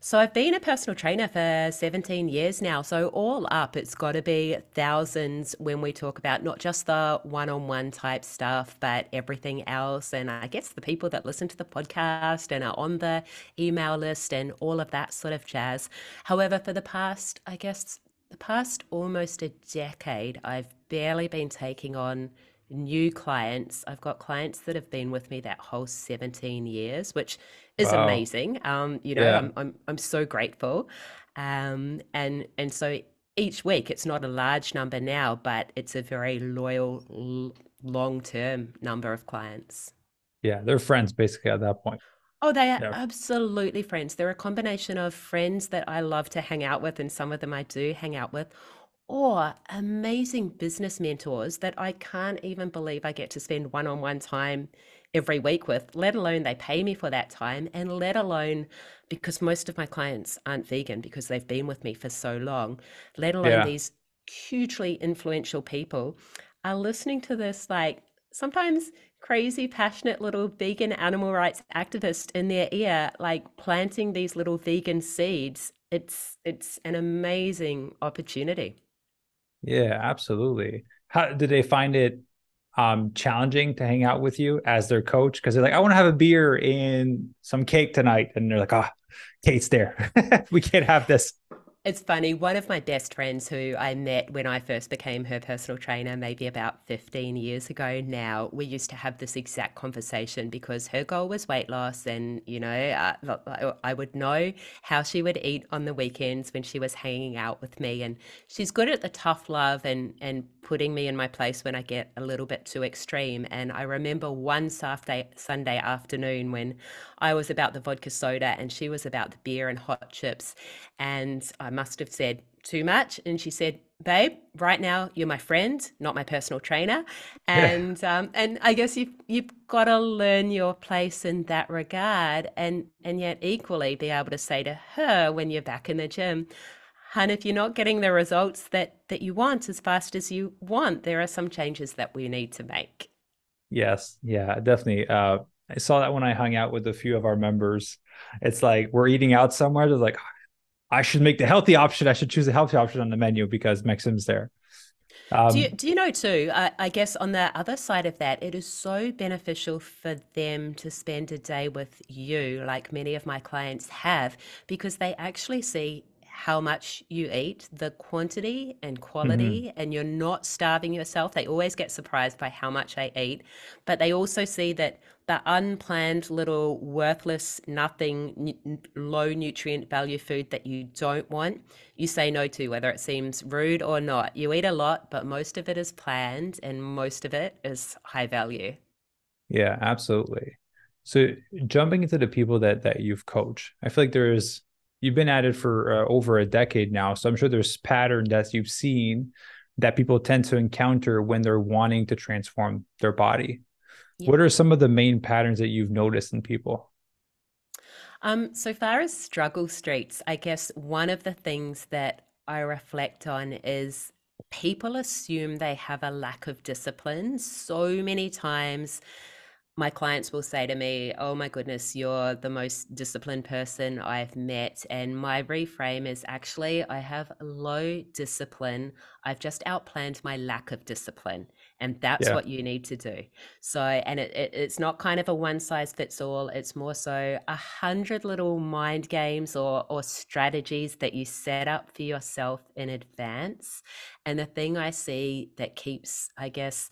So 0.05 0.19
I've 0.19 0.33
been 0.33 0.53
a 0.53 0.59
personal 0.59 0.95
trainer 0.95 1.29
for 1.29 1.71
17 1.71 2.27
years 2.27 2.61
now. 2.61 2.81
So 2.81 3.07
all 3.13 3.47
up, 3.51 3.77
it's 3.77 3.95
got 3.95 4.11
to 4.11 4.21
be 4.21 4.57
thousands 4.73 5.55
when 5.59 5.79
we 5.79 5.93
talk 5.93 6.19
about 6.19 6.43
not 6.43 6.59
just 6.59 6.87
the 6.87 7.21
one-on-one 7.23 7.91
type 7.91 8.25
stuff, 8.25 8.75
but 8.81 9.07
everything 9.13 9.65
else. 9.65 10.13
And 10.13 10.29
I 10.29 10.47
guess 10.47 10.67
the 10.67 10.81
people 10.81 11.09
that 11.11 11.25
listen 11.25 11.47
to 11.47 11.55
the 11.55 11.63
podcast 11.63 12.51
and 12.51 12.65
are 12.65 12.75
on 12.77 12.97
the 12.97 13.23
email 13.57 13.95
list 13.95 14.33
and 14.33 14.51
all 14.59 14.81
of 14.81 14.91
that 14.91 15.13
sort 15.13 15.33
of 15.33 15.45
jazz. 15.45 15.89
However, 16.25 16.59
for 16.59 16.73
the 16.73 16.81
past, 16.81 17.39
I 17.47 17.55
guess, 17.55 18.01
the 18.29 18.35
past 18.35 18.83
almost 18.89 19.41
a 19.41 19.53
decade, 19.71 20.37
I've 20.43 20.67
barely 20.89 21.29
been 21.29 21.47
taking 21.47 21.95
on 21.95 22.31
new 22.73 23.11
clients. 23.11 23.83
I've 23.87 24.01
got 24.01 24.19
clients 24.19 24.59
that 24.61 24.75
have 24.75 24.89
been 24.89 25.11
with 25.11 25.29
me 25.31 25.41
that 25.41 25.59
whole 25.59 25.87
17 25.87 26.65
years, 26.65 27.13
which 27.15 27.37
is 27.77 27.91
Wow. 27.91 28.03
amazing. 28.03 28.59
Um, 28.65 28.99
you 29.03 29.15
know, 29.15 29.23
Yeah. 29.23 29.37
I'm 29.37 29.53
I'm 29.57 29.75
I'm 29.87 29.97
so 29.97 30.25
grateful. 30.25 30.89
Um, 31.35 32.01
and 32.13 32.47
and 32.57 32.73
so 32.73 32.99
each 33.37 33.65
week 33.65 33.89
it's 33.91 34.05
not 34.05 34.23
a 34.25 34.27
large 34.27 34.73
number 34.75 34.99
now, 34.99 35.35
but 35.35 35.71
it's 35.75 35.95
a 35.95 36.01
very 36.01 36.39
loyal, 36.39 37.03
long-term 37.83 38.73
number 38.81 39.13
of 39.13 39.25
clients. 39.25 39.93
Yeah. 40.41 40.61
They're 40.63 40.79
friends 40.79 41.13
basically 41.13 41.51
at 41.51 41.59
that 41.61 41.83
point. 41.83 42.01
Oh, 42.41 42.51
they 42.51 42.69
are 42.71 42.81
Yeah. 42.81 42.91
absolutely 42.91 43.81
friends. 43.83 44.15
They're 44.15 44.29
a 44.29 44.35
combination 44.35 44.97
of 44.97 45.13
friends 45.13 45.69
that 45.69 45.87
I 45.87 46.01
love 46.01 46.29
to 46.31 46.41
hang 46.41 46.63
out 46.63 46.81
with, 46.81 46.99
and 46.99 47.11
some 47.11 47.31
of 47.31 47.39
them 47.39 47.53
I 47.53 47.63
do 47.63 47.93
hang 47.93 48.15
out 48.15 48.33
with, 48.33 48.47
or 49.07 49.53
amazing 49.69 50.49
business 50.49 50.99
mentors 50.99 51.57
that 51.59 51.73
I 51.77 51.91
can't 51.93 52.39
even 52.43 52.69
believe 52.69 53.05
I 53.05 53.11
get 53.11 53.29
to 53.31 53.39
spend 53.39 53.71
one-on-one 53.73 54.19
time 54.19 54.69
every 55.13 55.39
week 55.39 55.67
with, 55.67 55.95
let 55.95 56.15
alone 56.15 56.43
they 56.43 56.55
pay 56.55 56.83
me 56.83 56.93
for 56.95 57.09
that 57.09 57.29
time, 57.29 57.69
and 57.73 57.91
let 57.91 58.15
alone 58.15 58.67
because 59.09 59.41
most 59.41 59.69
of 59.69 59.77
my 59.77 59.85
clients 59.85 60.39
aren't 60.45 60.67
vegan 60.67 61.01
because 61.01 61.27
they've 61.27 61.47
been 61.47 61.67
with 61.67 61.83
me 61.83 61.93
for 61.93 62.09
so 62.09 62.37
long, 62.37 62.79
let 63.17 63.35
alone 63.35 63.61
Yeah. 63.61 63.63
these 63.63 63.91
hugely 64.27 64.95
influential 64.95 65.61
people 65.61 66.17
are 66.63 66.75
listening 66.75 67.19
to 67.21 67.35
this 67.35 67.69
like 67.69 68.01
sometimes 68.31 68.91
crazy 69.19 69.67
passionate 69.67 70.21
little 70.21 70.47
vegan 70.47 70.93
animal 70.93 71.33
rights 71.33 71.61
activist 71.75 72.31
in 72.33 72.47
their 72.47 72.69
ear 72.71 73.11
like 73.19 73.43
planting 73.57 74.13
these 74.13 74.35
little 74.35 74.57
vegan 74.57 75.01
seeds 75.01 75.73
it's 75.91 76.37
it's 76.45 76.79
an 76.85 76.95
amazing 76.95 77.93
opportunity 78.01 78.77
Yeah, 79.63 79.97
absolutely. 80.01 80.85
How 81.07 81.33
did 81.33 81.49
they 81.49 81.61
find 81.63 81.95
it 81.95 82.19
um 82.75 83.13
challenging 83.13 83.75
to 83.75 83.85
hang 83.85 84.03
out 84.03 84.19
with 84.21 84.39
you 84.39 84.61
as 84.65 84.87
their 84.87 85.01
coach? 85.01 85.41
Because 85.41 85.55
they're 85.55 85.63
like, 85.63 85.73
I 85.73 85.79
want 85.79 85.91
to 85.91 85.95
have 85.95 86.07
a 86.07 86.13
beer 86.13 86.55
and 86.61 87.33
some 87.41 87.65
cake 87.65 87.93
tonight. 87.93 88.31
And 88.35 88.49
they're 88.49 88.59
like, 88.59 88.73
ah, 88.73 88.91
Kate's 89.45 89.69
there. 89.69 90.11
We 90.51 90.61
can't 90.61 90.85
have 90.85 91.07
this. 91.07 91.33
It's 91.85 91.99
funny, 91.99 92.33
one 92.33 92.55
of 92.55 92.69
my 92.69 92.79
best 92.79 93.13
friends 93.13 93.49
who 93.49 93.75
I 93.77 93.93
met 93.93 94.31
when 94.31 94.47
I 94.47 94.61
first 94.61 94.89
became 94.89 95.25
her 95.25 95.41
personal 95.41 95.77
trainer, 95.77 96.15
maybe 96.15 96.47
about 96.47 96.87
15 96.87 97.35
years 97.35 97.69
ago 97.69 97.99
now, 97.99 98.49
we 98.53 98.63
used 98.63 98.89
to 98.91 98.95
have 98.95 99.17
this 99.17 99.35
exact 99.35 99.75
conversation 99.75 100.49
because 100.49 100.87
her 100.87 101.03
goal 101.03 101.27
was 101.27 101.45
weight 101.49 101.67
loss. 101.69 102.07
And, 102.07 102.39
you 102.45 102.61
know, 102.61 102.69
uh, 102.71 103.35
I 103.47 103.73
I 103.83 103.93
would 103.93 104.15
know 104.15 104.53
how 104.81 105.03
she 105.03 105.21
would 105.21 105.37
eat 105.43 105.65
on 105.73 105.83
the 105.83 105.93
weekends 105.93 106.53
when 106.53 106.63
she 106.63 106.79
was 106.79 106.93
hanging 106.93 107.35
out 107.35 107.59
with 107.59 107.77
me. 107.81 108.01
And 108.01 108.15
she's 108.47 108.71
good 108.71 108.87
at 108.87 109.01
the 109.01 109.09
tough 109.09 109.49
love 109.49 109.85
and, 109.85 110.13
and 110.21 110.47
putting 110.61 110.93
me 110.93 111.07
in 111.07 111.17
my 111.17 111.27
place 111.27 111.65
when 111.65 111.75
I 111.75 111.81
get 111.81 112.13
a 112.15 112.21
little 112.21 112.45
bit 112.45 112.65
too 112.65 112.83
extreme. 112.85 113.45
And 113.51 113.73
I 113.73 113.81
remember 113.81 114.31
one 114.31 114.69
Saturday, 114.69 115.31
Sunday 115.35 115.79
afternoon 115.79 116.53
when 116.53 116.75
I 117.17 117.33
was 117.33 117.49
about 117.49 117.73
the 117.73 117.81
vodka 117.81 118.09
soda 118.09 118.55
and 118.57 118.71
she 118.71 118.87
was 118.87 119.05
about 119.05 119.31
the 119.31 119.37
beer 119.43 119.67
and 119.67 119.77
hot 119.77 120.11
chips. 120.13 120.55
And 120.99 121.43
I 121.59 121.69
must 121.73 121.99
have 121.99 122.09
said 122.11 122.41
too 122.63 122.83
much. 122.83 123.19
And 123.25 123.39
she 123.39 123.51
said, 123.51 123.79
Babe, 124.03 124.33
right 124.57 124.81
now 124.81 125.09
you're 125.13 125.27
my 125.27 125.37
friend, 125.37 125.89
not 125.99 126.15
my 126.15 126.23
personal 126.23 126.59
trainer. 126.59 127.05
Yeah. 127.47 127.65
And 127.65 128.03
um, 128.03 128.29
and 128.33 128.59
I 128.61 128.73
guess 128.73 128.97
you've 128.97 129.13
you've 129.27 129.49
got 129.67 129.85
to 129.85 129.99
learn 129.99 130.51
your 130.51 130.73
place 130.73 131.25
in 131.25 131.43
that 131.43 131.69
regard 131.69 132.49
and 132.57 132.87
and 133.03 133.19
yet 133.19 133.39
equally 133.41 133.95
be 133.95 134.09
able 134.09 134.31
to 134.31 134.37
say 134.37 134.63
to 134.63 134.73
her 134.95 135.31
when 135.31 135.49
you're 135.51 135.61
back 135.61 135.89
in 135.89 135.97
the 135.97 136.07
gym, 136.07 136.47
Hun, 137.11 137.29
if 137.29 137.45
you're 137.45 137.55
not 137.55 137.75
getting 137.75 138.01
the 138.01 138.11
results 138.11 138.67
that 138.69 138.97
that 139.07 139.21
you 139.21 139.33
want 139.33 139.69
as 139.69 139.79
fast 139.79 140.15
as 140.15 140.31
you 140.31 140.53
want, 140.59 141.03
there 141.03 141.21
are 141.21 141.27
some 141.27 141.49
changes 141.49 141.93
that 141.93 142.13
we 142.13 142.27
need 142.27 142.51
to 142.53 142.63
make. 142.63 143.09
Yes. 143.69 144.17
Yeah, 144.21 144.59
definitely. 144.59 145.07
Uh, 145.07 145.39
I 145.69 145.79
saw 145.79 146.01
that 146.01 146.13
when 146.13 146.23
I 146.23 146.33
hung 146.33 146.55
out 146.55 146.71
with 146.71 146.87
a 146.87 146.93
few 146.93 147.15
of 147.15 147.25
our 147.25 147.35
members. 147.35 147.97
It's 148.41 148.61
like 148.61 148.89
we're 148.91 149.07
eating 149.07 149.33
out 149.33 149.53
somewhere. 149.53 149.87
They're 149.87 149.97
like, 149.97 150.17
I 150.93 151.01
should 151.01 151.21
make 151.21 151.37
the 151.37 151.47
healthy 151.47 151.75
option. 151.75 152.07
I 152.07 152.13
should 152.13 152.29
choose 152.29 152.45
the 152.45 152.51
healthy 152.51 152.77
option 152.77 153.01
on 153.01 153.09
the 153.09 153.17
menu 153.17 153.47
because 153.47 153.83
Maxime's 153.83 154.25
there. 154.25 154.51
Do 155.47 155.59
you 155.59 155.67
Um, 155.67 155.75
do 155.75 155.87
you 155.87 155.95
know 155.95 156.11
too? 156.11 156.51
I, 156.53 156.71
I 156.79 156.89
guess 156.89 157.15
on 157.15 157.31
the 157.31 157.51
other 157.55 157.75
side 157.77 158.05
of 158.05 158.17
that, 158.19 158.41
it 158.43 158.55
is 158.55 158.67
so 158.67 159.11
beneficial 159.11 159.79
for 159.79 160.15
them 160.35 160.73
to 160.75 160.91
spend 160.91 161.31
a 161.31 161.37
day 161.37 161.67
with 161.69 162.01
you, 162.07 162.63
like 162.65 162.93
many 162.93 163.15
of 163.15 163.25
my 163.25 163.39
clients 163.39 163.89
have, 163.89 164.37
because 164.67 164.97
they 164.97 165.13
actually 165.15 165.61
see 165.61 166.05
how 166.35 166.59
much 166.59 167.03
you 167.09 167.31
eat, 167.31 167.69
the 167.71 167.91
quantity 167.91 168.75
and 168.81 168.99
quality, 168.99 169.67
mm-hmm. 169.67 169.79
and 169.79 169.93
you're 169.93 170.03
not 170.03 170.45
starving 170.45 170.93
yourself. 170.93 171.33
They 171.33 171.45
always 171.45 171.75
get 171.75 171.91
surprised 171.91 172.39
by 172.39 172.49
how 172.49 172.71
much 172.71 172.97
I 172.97 173.11
eat, 173.15 173.43
but 173.85 173.99
they 173.99 174.13
also 174.13 174.43
see 174.43 174.73
that 174.73 174.99
the 175.27 175.41
unplanned 175.45 176.31
little 176.31 176.79
worthless, 176.79 177.61
nothing, 177.67 178.55
n- 178.65 178.79
low 178.95 179.31
nutrient 179.31 179.89
value 179.89 180.17
food 180.17 180.49
that 180.49 180.65
you 180.65 180.85
don't 180.85 181.29
want 181.29 181.61
you 181.95 182.07
say 182.07 182.31
no 182.31 182.47
to, 182.47 182.67
whether 182.67 182.89
it 182.89 182.99
seems 182.99 183.43
rude 183.43 183.83
or 183.83 184.01
not. 184.01 184.35
You 184.35 184.51
eat 184.53 184.65
a 184.65 184.71
lot, 184.71 185.11
but 185.11 185.25
most 185.27 185.57
of 185.57 185.69
it 185.69 185.77
is 185.77 185.91
planned 185.91 186.59
and 186.63 186.83
most 186.83 187.25
of 187.25 187.33
it 187.35 187.55
is 187.63 187.95
high 188.03 188.27
value. 188.27 188.75
Yeah, 189.49 189.77
absolutely. 189.79 190.57
So 191.03 191.27
jumping 191.67 192.01
into 192.03 192.17
the 192.17 192.27
people 192.27 192.59
that 192.59 192.81
that 192.83 193.01
you've 193.01 193.25
coached, 193.25 193.71
I 193.83 193.89
feel 193.89 194.05
like 194.05 194.13
there's, 194.13 194.63
you've 195.03 195.15
been 195.15 195.29
at 195.29 195.43
it 195.43 195.53
for 195.53 195.91
uh, 195.91 196.05
over 196.07 196.39
a 196.39 196.45
decade 196.45 196.93
now, 196.93 197.13
so 197.13 197.27
I'm 197.27 197.35
sure 197.35 197.49
there's 197.49 197.75
patterns 197.75 198.29
that 198.29 198.53
you've 198.53 198.69
seen 198.69 199.33
that 199.77 199.97
people 199.97 200.17
tend 200.19 200.45
to 200.45 200.55
encounter 200.55 201.21
when 201.21 201.41
they're 201.41 201.59
wanting 201.59 202.05
to 202.07 202.15
transform 202.15 202.85
their 203.01 203.11
body. 203.11 203.61
Yeah. 204.19 204.31
What 204.31 204.39
are 204.39 204.49
some 204.49 204.71
of 204.71 204.79
the 204.79 204.87
main 204.87 205.19
patterns 205.19 205.59
that 205.59 205.67
you've 205.67 205.91
noticed 205.91 206.31
in 206.31 206.41
people? 206.41 206.89
Um, 208.21 208.55
so 208.55 208.73
far 208.73 209.01
as 209.01 209.15
struggle 209.15 209.67
streets, 209.67 210.21
I 210.25 210.37
guess 210.37 210.71
one 210.75 211.09
of 211.09 211.23
the 211.23 211.33
things 211.33 211.85
that 211.89 212.27
I 212.47 212.59
reflect 212.59 213.27
on 213.27 213.51
is 213.51 214.13
people 214.51 214.95
assume 214.95 215.57
they 215.57 215.75
have 215.75 216.03
a 216.03 216.11
lack 216.11 216.47
of 216.47 216.63
discipline 216.63 217.39
so 217.39 218.01
many 218.01 218.29
times 218.29 219.01
my 219.75 219.89
clients 219.89 220.31
will 220.31 220.43
say 220.43 220.67
to 220.67 220.75
me, 220.75 221.13
Oh 221.17 221.33
my 221.33 221.49
goodness, 221.49 221.95
you're 221.95 222.35
the 222.35 222.49
most 222.49 222.93
disciplined 222.93 223.45
person 223.45 223.97
I've 223.99 224.35
met. 224.35 224.85
And 224.89 225.17
my 225.17 225.43
reframe 225.43 226.07
is 226.07 226.23
actually, 226.27 226.83
I 226.87 226.99
have 226.99 227.31
low 227.41 228.03
discipline. 228.13 228.91
I've 229.23 229.39
just 229.39 229.63
outplanned 229.65 230.23
my 230.23 230.37
lack 230.37 230.71
of 230.71 230.85
discipline. 230.85 231.47
And 231.79 231.99
that's 232.01 232.27
yeah. 232.27 232.35
what 232.35 232.47
you 232.47 232.61
need 232.61 232.85
to 232.85 232.95
do. 232.95 233.23
So, 233.61 233.81
and 233.81 234.19
it, 234.19 234.35
it, 234.35 234.53
it's 234.53 234.79
not 234.79 234.99
kind 234.99 235.19
of 235.19 235.27
a 235.27 235.33
one 235.33 235.59
size 235.59 235.91
fits 235.91 236.21
all, 236.21 236.49
it's 236.49 236.75
more 236.75 236.93
so 236.93 237.39
a 237.47 237.55
hundred 237.55 238.23
little 238.23 238.59
mind 238.59 239.09
games 239.09 239.55
or, 239.55 239.85
or 239.89 240.03
strategies 240.03 240.95
that 240.97 241.13
you 241.13 241.25
set 241.25 241.67
up 241.67 241.89
for 241.95 242.03
yourself 242.03 242.61
in 242.75 242.89
advance. 242.89 243.81
And 244.25 244.37
the 244.37 244.45
thing 244.45 244.77
I 244.77 244.91
see 244.91 245.49
that 245.57 245.75
keeps, 245.75 246.29
I 246.37 246.49
guess, 246.49 246.91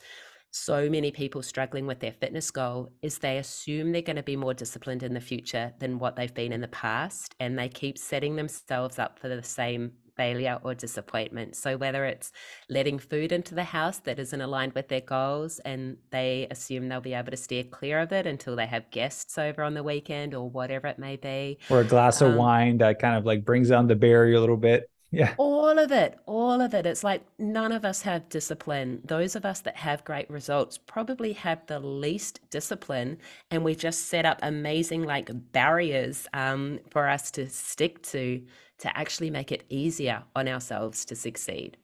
so 0.51 0.89
many 0.89 1.11
people 1.11 1.41
struggling 1.41 1.87
with 1.87 1.99
their 1.99 2.11
fitness 2.11 2.51
goal 2.51 2.91
is 3.01 3.17
they 3.17 3.37
assume 3.37 3.91
they're 3.91 4.01
going 4.01 4.17
to 4.17 4.23
be 4.23 4.35
more 4.35 4.53
disciplined 4.53 5.01
in 5.01 5.13
the 5.13 5.21
future 5.21 5.73
than 5.79 5.97
what 5.97 6.15
they've 6.15 6.33
been 6.33 6.51
in 6.51 6.61
the 6.61 6.67
past 6.67 7.33
and 7.39 7.57
they 7.57 7.69
keep 7.69 7.97
setting 7.97 8.35
themselves 8.35 8.99
up 8.99 9.17
for 9.17 9.29
the 9.29 9.41
same 9.41 9.93
failure 10.17 10.59
or 10.61 10.75
disappointment. 10.75 11.55
So 11.55 11.77
whether 11.77 12.05
it's 12.05 12.33
letting 12.69 12.99
food 12.99 13.31
into 13.31 13.55
the 13.55 13.63
house 13.63 13.99
that 13.99 14.19
isn't 14.19 14.41
aligned 14.41 14.73
with 14.73 14.89
their 14.89 15.01
goals 15.01 15.59
and 15.59 15.97
they 16.11 16.47
assume 16.51 16.89
they'll 16.89 17.01
be 17.01 17.13
able 17.13 17.31
to 17.31 17.37
steer 17.37 17.63
clear 17.63 17.99
of 17.99 18.11
it 18.11 18.27
until 18.27 18.57
they 18.57 18.67
have 18.67 18.91
guests 18.91 19.37
over 19.37 19.63
on 19.63 19.73
the 19.73 19.83
weekend 19.83 20.35
or 20.35 20.49
whatever 20.49 20.87
it 20.87 20.99
may 20.99 21.15
be 21.15 21.57
or 21.69 21.79
a 21.79 21.85
glass 21.85 22.21
um, 22.21 22.31
of 22.31 22.37
wine 22.37 22.77
that 22.79 22.99
kind 22.99 23.15
of 23.15 23.25
like 23.25 23.45
brings 23.45 23.69
down 23.69 23.87
the 23.87 23.95
barrier 23.95 24.35
a 24.35 24.39
little 24.39 24.57
bit 24.57 24.90
yeah. 25.11 25.35
All 25.37 25.77
of 25.77 25.91
it, 25.91 26.17
all 26.25 26.61
of 26.61 26.73
it. 26.73 26.85
It's 26.85 27.03
like 27.03 27.21
none 27.37 27.71
of 27.71 27.83
us 27.83 28.01
have 28.03 28.29
discipline. 28.29 29.01
Those 29.03 29.35
of 29.35 29.45
us 29.45 29.59
that 29.61 29.75
have 29.75 30.05
great 30.05 30.29
results 30.29 30.77
probably 30.77 31.33
have 31.33 31.65
the 31.67 31.79
least 31.79 32.39
discipline, 32.49 33.17
and 33.51 33.63
we 33.63 33.75
just 33.75 34.07
set 34.07 34.25
up 34.25 34.39
amazing 34.41 35.03
like 35.03 35.29
barriers 35.51 36.27
um, 36.33 36.79
for 36.89 37.07
us 37.07 37.29
to 37.31 37.47
stick 37.49 38.01
to 38.03 38.41
to 38.79 38.97
actually 38.97 39.29
make 39.29 39.51
it 39.51 39.63
easier 39.69 40.23
on 40.35 40.47
ourselves 40.47 41.05
to 41.05 41.15
succeed. 41.15 41.77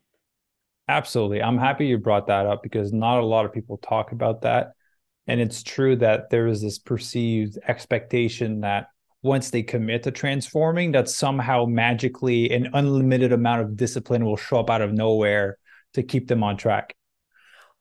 Absolutely. 0.88 1.43
I'm 1.43 1.57
happy 1.57 1.86
you 1.86 1.98
brought 1.98 2.27
that 2.27 2.46
up 2.46 2.63
because 2.63 2.93
not 2.93 3.19
a 3.19 3.25
lot 3.25 3.46
of 3.46 3.53
people 3.53 3.77
talk 3.77 4.13
about 4.13 4.41
that. 4.41 4.72
And 5.27 5.41
it's 5.41 5.62
true 5.62 5.98
that 5.98 6.29
there 6.29 6.48
is 6.48 6.62
this 6.62 6.79
perceived 6.79 7.60
expectation 7.67 8.62
that 8.62 8.88
once 9.27 9.51
they 9.51 9.62
commit 9.62 10.03
to 10.03 10.12
transforming 10.12 10.93
that 10.93 11.10
somehow 11.10 11.65
magically 11.65 12.50
an 12.51 12.69
unlimited 12.74 13.31
amount 13.31 13.62
of 13.62 13.77
discipline 13.77 14.25
will 14.25 14.38
show 14.38 14.60
up 14.60 14.69
out 14.69 14.81
of 14.81 14.93
nowhere 14.93 15.57
to 15.93 16.01
keep 16.01 16.27
them 16.27 16.43
on 16.43 16.57
track. 16.57 16.96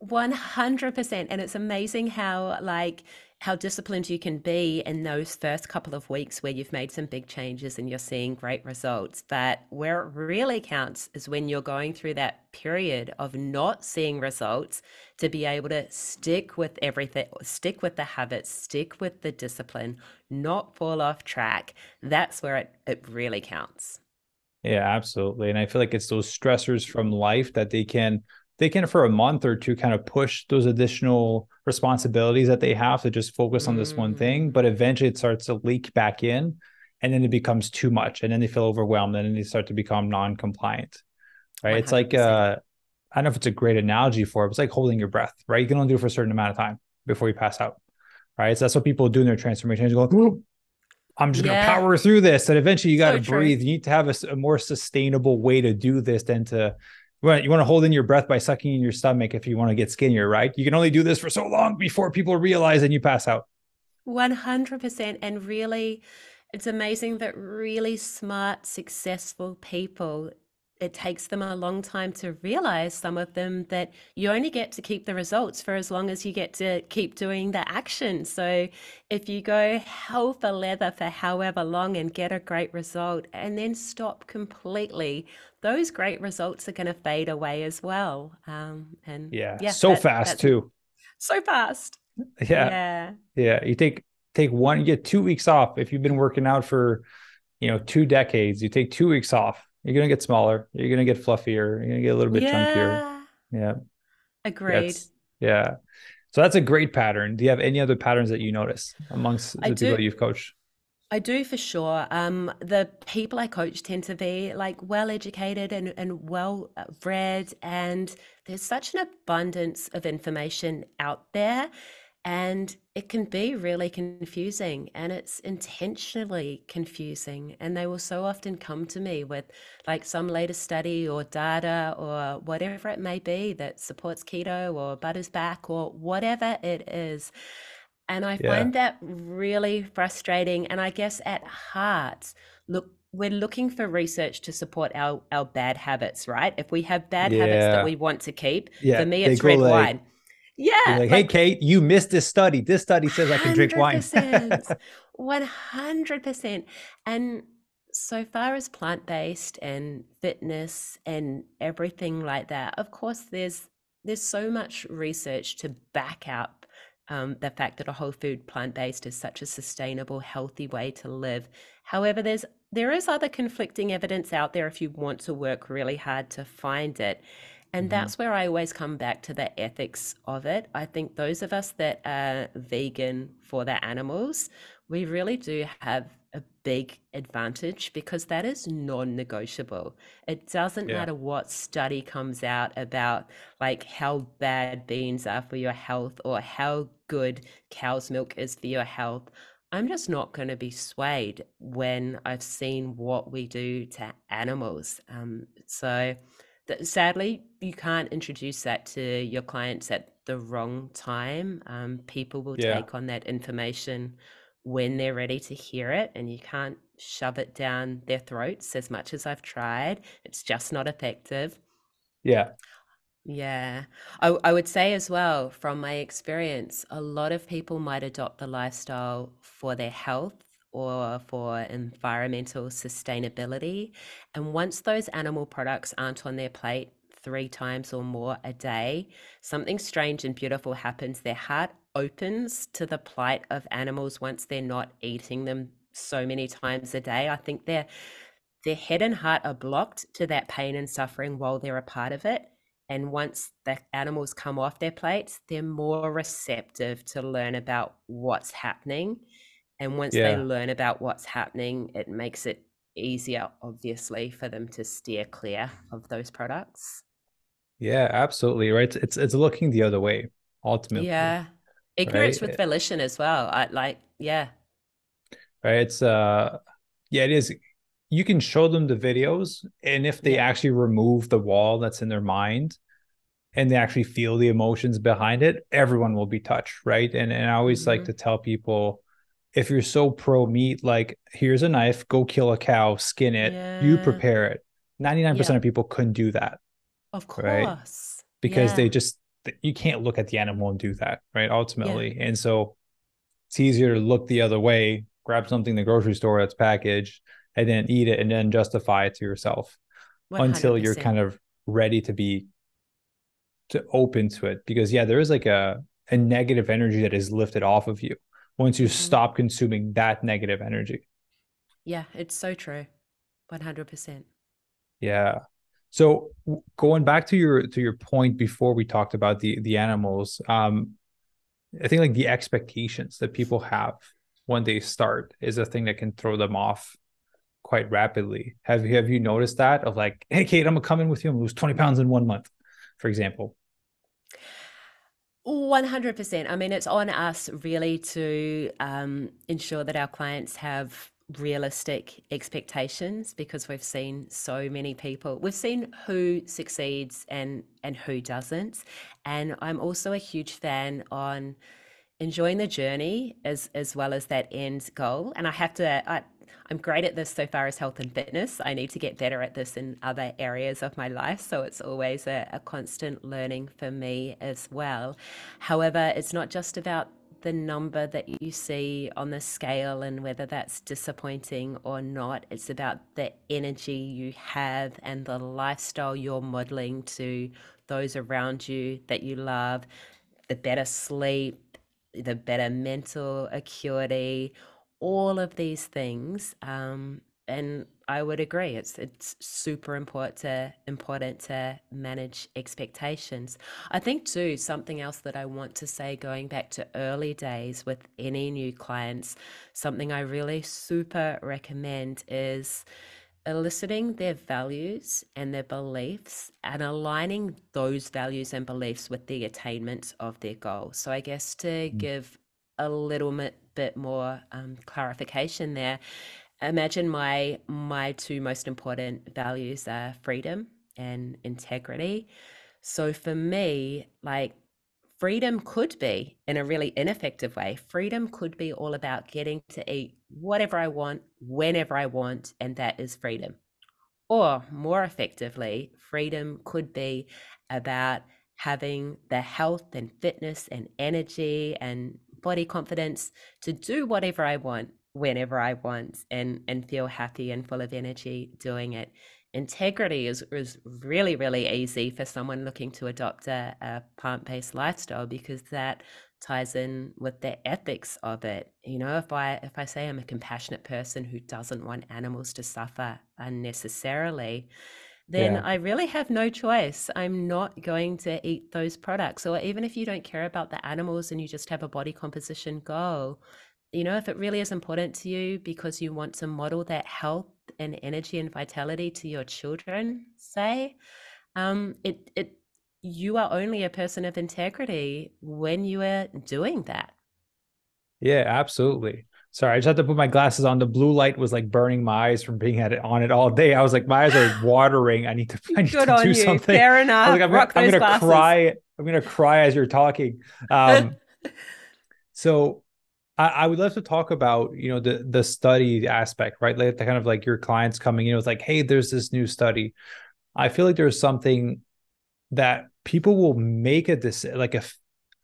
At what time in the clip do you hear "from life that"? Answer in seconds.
26.84-27.70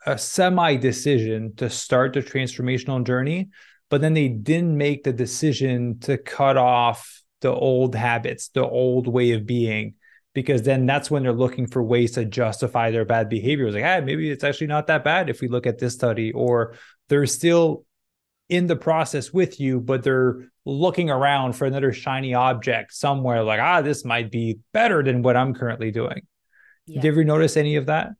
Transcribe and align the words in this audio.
a 0.04 0.18
semi 0.18 0.76
decision 0.76 1.54
to 1.56 1.70
start 1.70 2.12
the 2.12 2.20
transformational 2.20 3.06
journey, 3.06 3.48
but 3.92 4.00
then 4.00 4.14
they 4.14 4.28
didn't 4.28 4.74
make 4.74 5.04
the 5.04 5.12
decision 5.12 5.98
to 5.98 6.16
cut 6.16 6.56
off 6.56 7.22
the 7.42 7.52
old 7.52 7.94
habits, 7.94 8.48
the 8.48 8.66
old 8.66 9.06
way 9.06 9.32
of 9.32 9.44
being, 9.44 9.96
because 10.32 10.62
then 10.62 10.86
that's 10.86 11.10
when 11.10 11.22
they're 11.22 11.32
looking 11.34 11.66
for 11.66 11.82
ways 11.82 12.12
to 12.12 12.24
justify 12.24 12.90
their 12.90 13.04
bad 13.04 13.28
behavior. 13.28 13.66
It's 13.66 13.74
like, 13.74 13.84
ah, 13.84 14.00
maybe 14.02 14.30
it's 14.30 14.44
actually 14.44 14.68
not 14.68 14.86
that 14.86 15.04
bad 15.04 15.28
if 15.28 15.42
we 15.42 15.48
look 15.48 15.66
at 15.66 15.78
this 15.78 15.92
study, 15.92 16.32
or 16.32 16.74
they're 17.10 17.26
still 17.26 17.84
in 18.48 18.66
the 18.66 18.76
process 18.76 19.30
with 19.30 19.60
you, 19.60 19.78
but 19.78 20.02
they're 20.02 20.38
looking 20.64 21.10
around 21.10 21.52
for 21.52 21.66
another 21.66 21.92
shiny 21.92 22.32
object 22.32 22.94
somewhere, 22.94 23.42
like, 23.42 23.60
ah, 23.60 23.82
this 23.82 24.06
might 24.06 24.30
be 24.30 24.60
better 24.72 25.02
than 25.02 25.20
what 25.20 25.36
I'm 25.36 25.52
currently 25.52 25.90
doing. 25.90 26.22
Yeah. 26.86 27.02
Did 27.02 27.04
you 27.04 27.12
ever 27.12 27.24
notice 27.24 27.58
any 27.58 27.76
of 27.76 27.84
that? 27.86 28.12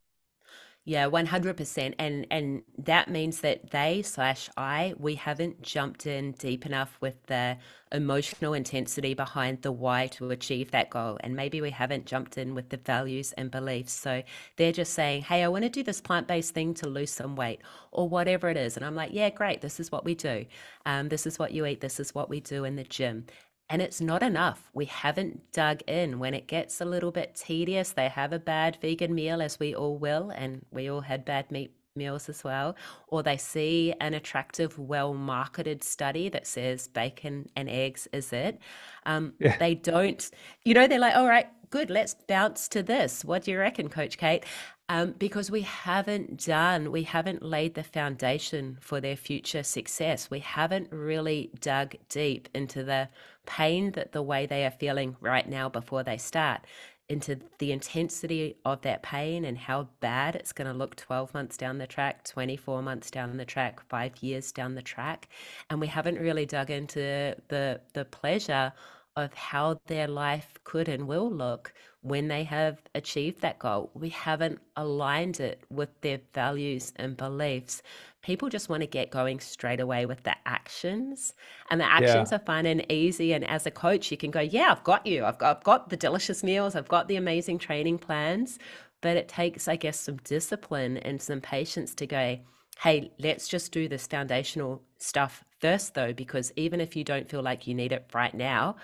Yeah, 0.84 1.06
100%. 1.08 1.94
And 2.00 2.26
and 2.32 2.62
that 2.76 3.08
means 3.08 3.40
that 3.42 3.70
they 3.70 4.02
slash 4.02 4.50
I, 4.56 4.94
we 4.98 5.14
haven't 5.14 5.62
jumped 5.62 6.06
in 6.08 6.32
deep 6.32 6.66
enough 6.66 6.98
with 7.00 7.24
the 7.26 7.56
emotional 7.92 8.52
intensity 8.54 9.14
behind 9.14 9.62
the 9.62 9.70
why 9.70 10.08
to 10.08 10.30
achieve 10.32 10.72
that 10.72 10.90
goal. 10.90 11.18
And 11.20 11.36
maybe 11.36 11.60
we 11.60 11.70
haven't 11.70 12.06
jumped 12.06 12.36
in 12.36 12.56
with 12.56 12.70
the 12.70 12.78
values 12.78 13.32
and 13.34 13.48
beliefs. 13.50 13.92
So 13.92 14.24
they're 14.56 14.72
just 14.72 14.94
saying, 14.94 15.22
hey, 15.22 15.44
I 15.44 15.48
want 15.48 15.62
to 15.64 15.70
do 15.70 15.84
this 15.84 16.00
plant-based 16.00 16.52
thing 16.52 16.74
to 16.74 16.88
lose 16.88 17.12
some 17.12 17.36
weight 17.36 17.60
or 17.92 18.08
whatever 18.08 18.48
it 18.50 18.56
is. 18.56 18.76
And 18.76 18.84
I'm 18.84 18.96
like, 18.96 19.10
yeah, 19.12 19.30
great. 19.30 19.60
This 19.60 19.78
is 19.78 19.92
what 19.92 20.04
we 20.04 20.16
do. 20.16 20.46
Um, 20.84 21.10
this 21.10 21.26
is 21.28 21.38
what 21.38 21.52
you 21.52 21.64
eat. 21.66 21.80
This 21.80 22.00
is 22.00 22.12
what 22.14 22.28
we 22.28 22.40
do 22.40 22.64
in 22.64 22.74
the 22.74 22.84
gym. 22.84 23.26
And 23.70 23.81
it's 23.83 24.01
not 24.01 24.22
enough. 24.22 24.70
We 24.75 24.85
haven't 24.87 25.53
dug 25.53 25.83
in. 25.87 26.18
When 26.18 26.35
it 26.35 26.46
gets 26.46 26.81
a 26.81 26.85
little 26.85 27.11
bit 27.11 27.35
tedious, 27.35 27.92
they 27.92 28.09
have 28.09 28.33
a 28.33 28.38
bad 28.38 28.77
vegan 28.83 29.14
meal, 29.14 29.40
as 29.42 29.59
we 29.59 29.75
all 29.75 29.96
will, 29.98 30.31
and 30.31 30.64
we 30.70 30.90
all 30.90 31.01
had 31.01 31.25
bad 31.25 31.51
meat 31.51 31.72
meals 31.96 32.29
as 32.29 32.44
well, 32.44 32.77
or 33.09 33.22
they 33.22 33.37
see 33.37 33.92
an 34.01 34.14
attractive, 34.14 34.79
well 34.79 35.14
marketed 35.14 35.85
study 35.85 36.29
that 36.31 36.46
says 36.46 36.88
bacon 36.88 37.48
and 37.57 37.68
eggs 37.68 38.09
is 38.12 38.33
it. 38.33 38.59
Um, 39.07 39.35
Yeah. 39.38 39.57
they 39.59 39.75
don't, 39.75 40.31
you 40.64 40.75
know, 40.75 40.87
they're 40.87 40.98
like, 40.98 41.16
all 41.16 41.29
right, 41.29 41.48
good, 41.70 41.90
let's 41.90 42.14
bounce 42.29 42.68
to 42.68 42.83
this. 42.83 43.25
What 43.25 43.44
do 43.44 43.51
you 43.51 43.59
reckon, 43.59 43.88
Coach 43.88 44.18
Kate? 44.18 44.44
Um, 44.88 45.12
because 45.12 45.51
we 45.51 45.62
haven't 45.62 46.44
done, 46.44 46.92
we 46.92 47.03
haven't 47.05 47.42
laid 47.42 47.75
the 47.75 47.83
foundation 47.83 48.79
for 48.81 49.01
their 49.01 49.16
future 49.16 49.62
success. 49.62 50.31
We 50.31 50.40
haven't 50.40 50.88
really 50.92 51.51
dug 51.61 51.94
deep 52.09 52.48
into 52.55 52.85
the 52.85 53.09
pain 53.46 53.92
that 53.92 54.12
the 54.12 54.22
way 54.22 54.46
they 54.46 54.64
are 54.64 54.70
feeling 54.70 55.16
right 55.20 55.48
now 55.48 55.68
before 55.68 56.02
they 56.02 56.18
start, 56.18 56.62
into 57.09 57.38
the 57.59 57.72
intensity 57.72 58.57
of 58.64 58.81
that 58.83 59.02
pain 59.02 59.44
and 59.44 59.59
how 59.59 59.87
bad 60.00 60.35
it's 60.35 60.52
going 60.52 60.66
to 60.66 60.76
look 60.76 60.96
12 60.96 61.35
months 61.35 61.57
down 61.57 61.78
the 61.78 61.87
track, 61.87 62.24
24 62.24 62.83
months 62.83 63.11
down 63.11 63.37
the 63.37 63.44
track, 63.44 63.81
five 63.88 64.16
years 64.22 64.50
down 64.50 64.74
the 64.74 64.83
track. 64.83 65.28
And 65.68 65.81
we 65.81 65.87
haven't 65.88 66.18
really 66.18 66.46
dug 66.46 66.70
into 66.70 67.35
the, 67.48 67.81
the 67.92 68.07
pleasure 68.07 68.72
of 69.14 69.35
how 69.35 69.78
their 69.87 70.09
life 70.09 70.55
could 70.64 70.88
and 70.88 71.07
will 71.07 71.31
look 71.31 71.74
when 72.00 72.28
they 72.28 72.44
have 72.44 72.81
achieved 72.94 73.42
that 73.42 73.59
goal. 73.59 73.90
We 73.94 74.09
haven't 74.09 74.61
aligned 74.76 75.38
it 75.38 75.62
with 75.70 75.88
their 76.00 76.20
values 76.33 76.92
and 76.96 77.16
beliefs. 77.16 77.83
People 78.22 78.48
just 78.48 78.68
want 78.68 78.82
to 78.82 78.87
get 78.87 79.11
going 79.11 79.40
straight 79.40 79.80
away 79.80 80.06
with 80.06 80.22
the 80.22 80.37
actions, 80.46 81.35
and 81.70 81.80
the 81.80 81.85
Yeah. 81.96 82.30
actions 82.30 82.32
are 82.32 82.38
fun 82.38 82.66
and 82.66 82.90
easy. 82.90 83.32
And 83.32 83.44
as 83.44 83.66
a 83.66 83.70
coach, 83.70 84.11
you 84.12 84.16
can 84.16 84.30
go, 84.30 84.40
Yeah, 84.40 84.70
I've 84.70 84.85
got 84.85 85.04
you. 85.06 85.24
I've 85.24 85.38
got, 85.38 85.56
I've 85.56 85.64
got 85.64 85.90
the 85.90 85.96
delicious 85.96 86.42
meals, 86.44 86.76
I've 86.76 86.88
got 86.88 87.08
the 87.08 87.16
amazing 87.16 87.58
training 87.58 87.98
plans. 87.98 88.58
But 89.00 89.16
it 89.16 89.28
takes, 89.28 89.66
I 89.66 89.74
guess, 89.76 89.98
some 89.98 90.16
discipline 90.18 90.98
and 90.98 91.20
some 91.20 91.40
patience 91.40 91.94
to 91.96 92.06
go, 92.06 92.38
Hey, 92.80 93.12
let's 93.18 93.48
just 93.48 93.72
do 93.72 93.88
this 93.88 94.06
foundational 94.06 94.82
stuff 94.98 95.44
first, 95.61 95.94
though, 95.94 96.12
because 96.12 96.52
even 96.56 96.80
if 96.80 96.94
you 96.96 97.04
don't 97.04 97.28
feel 97.28 97.42
like 97.42 97.66
you 97.66 97.74
need 97.74 97.92
it 97.92 98.08
right 98.14 98.35
now, 98.35 98.76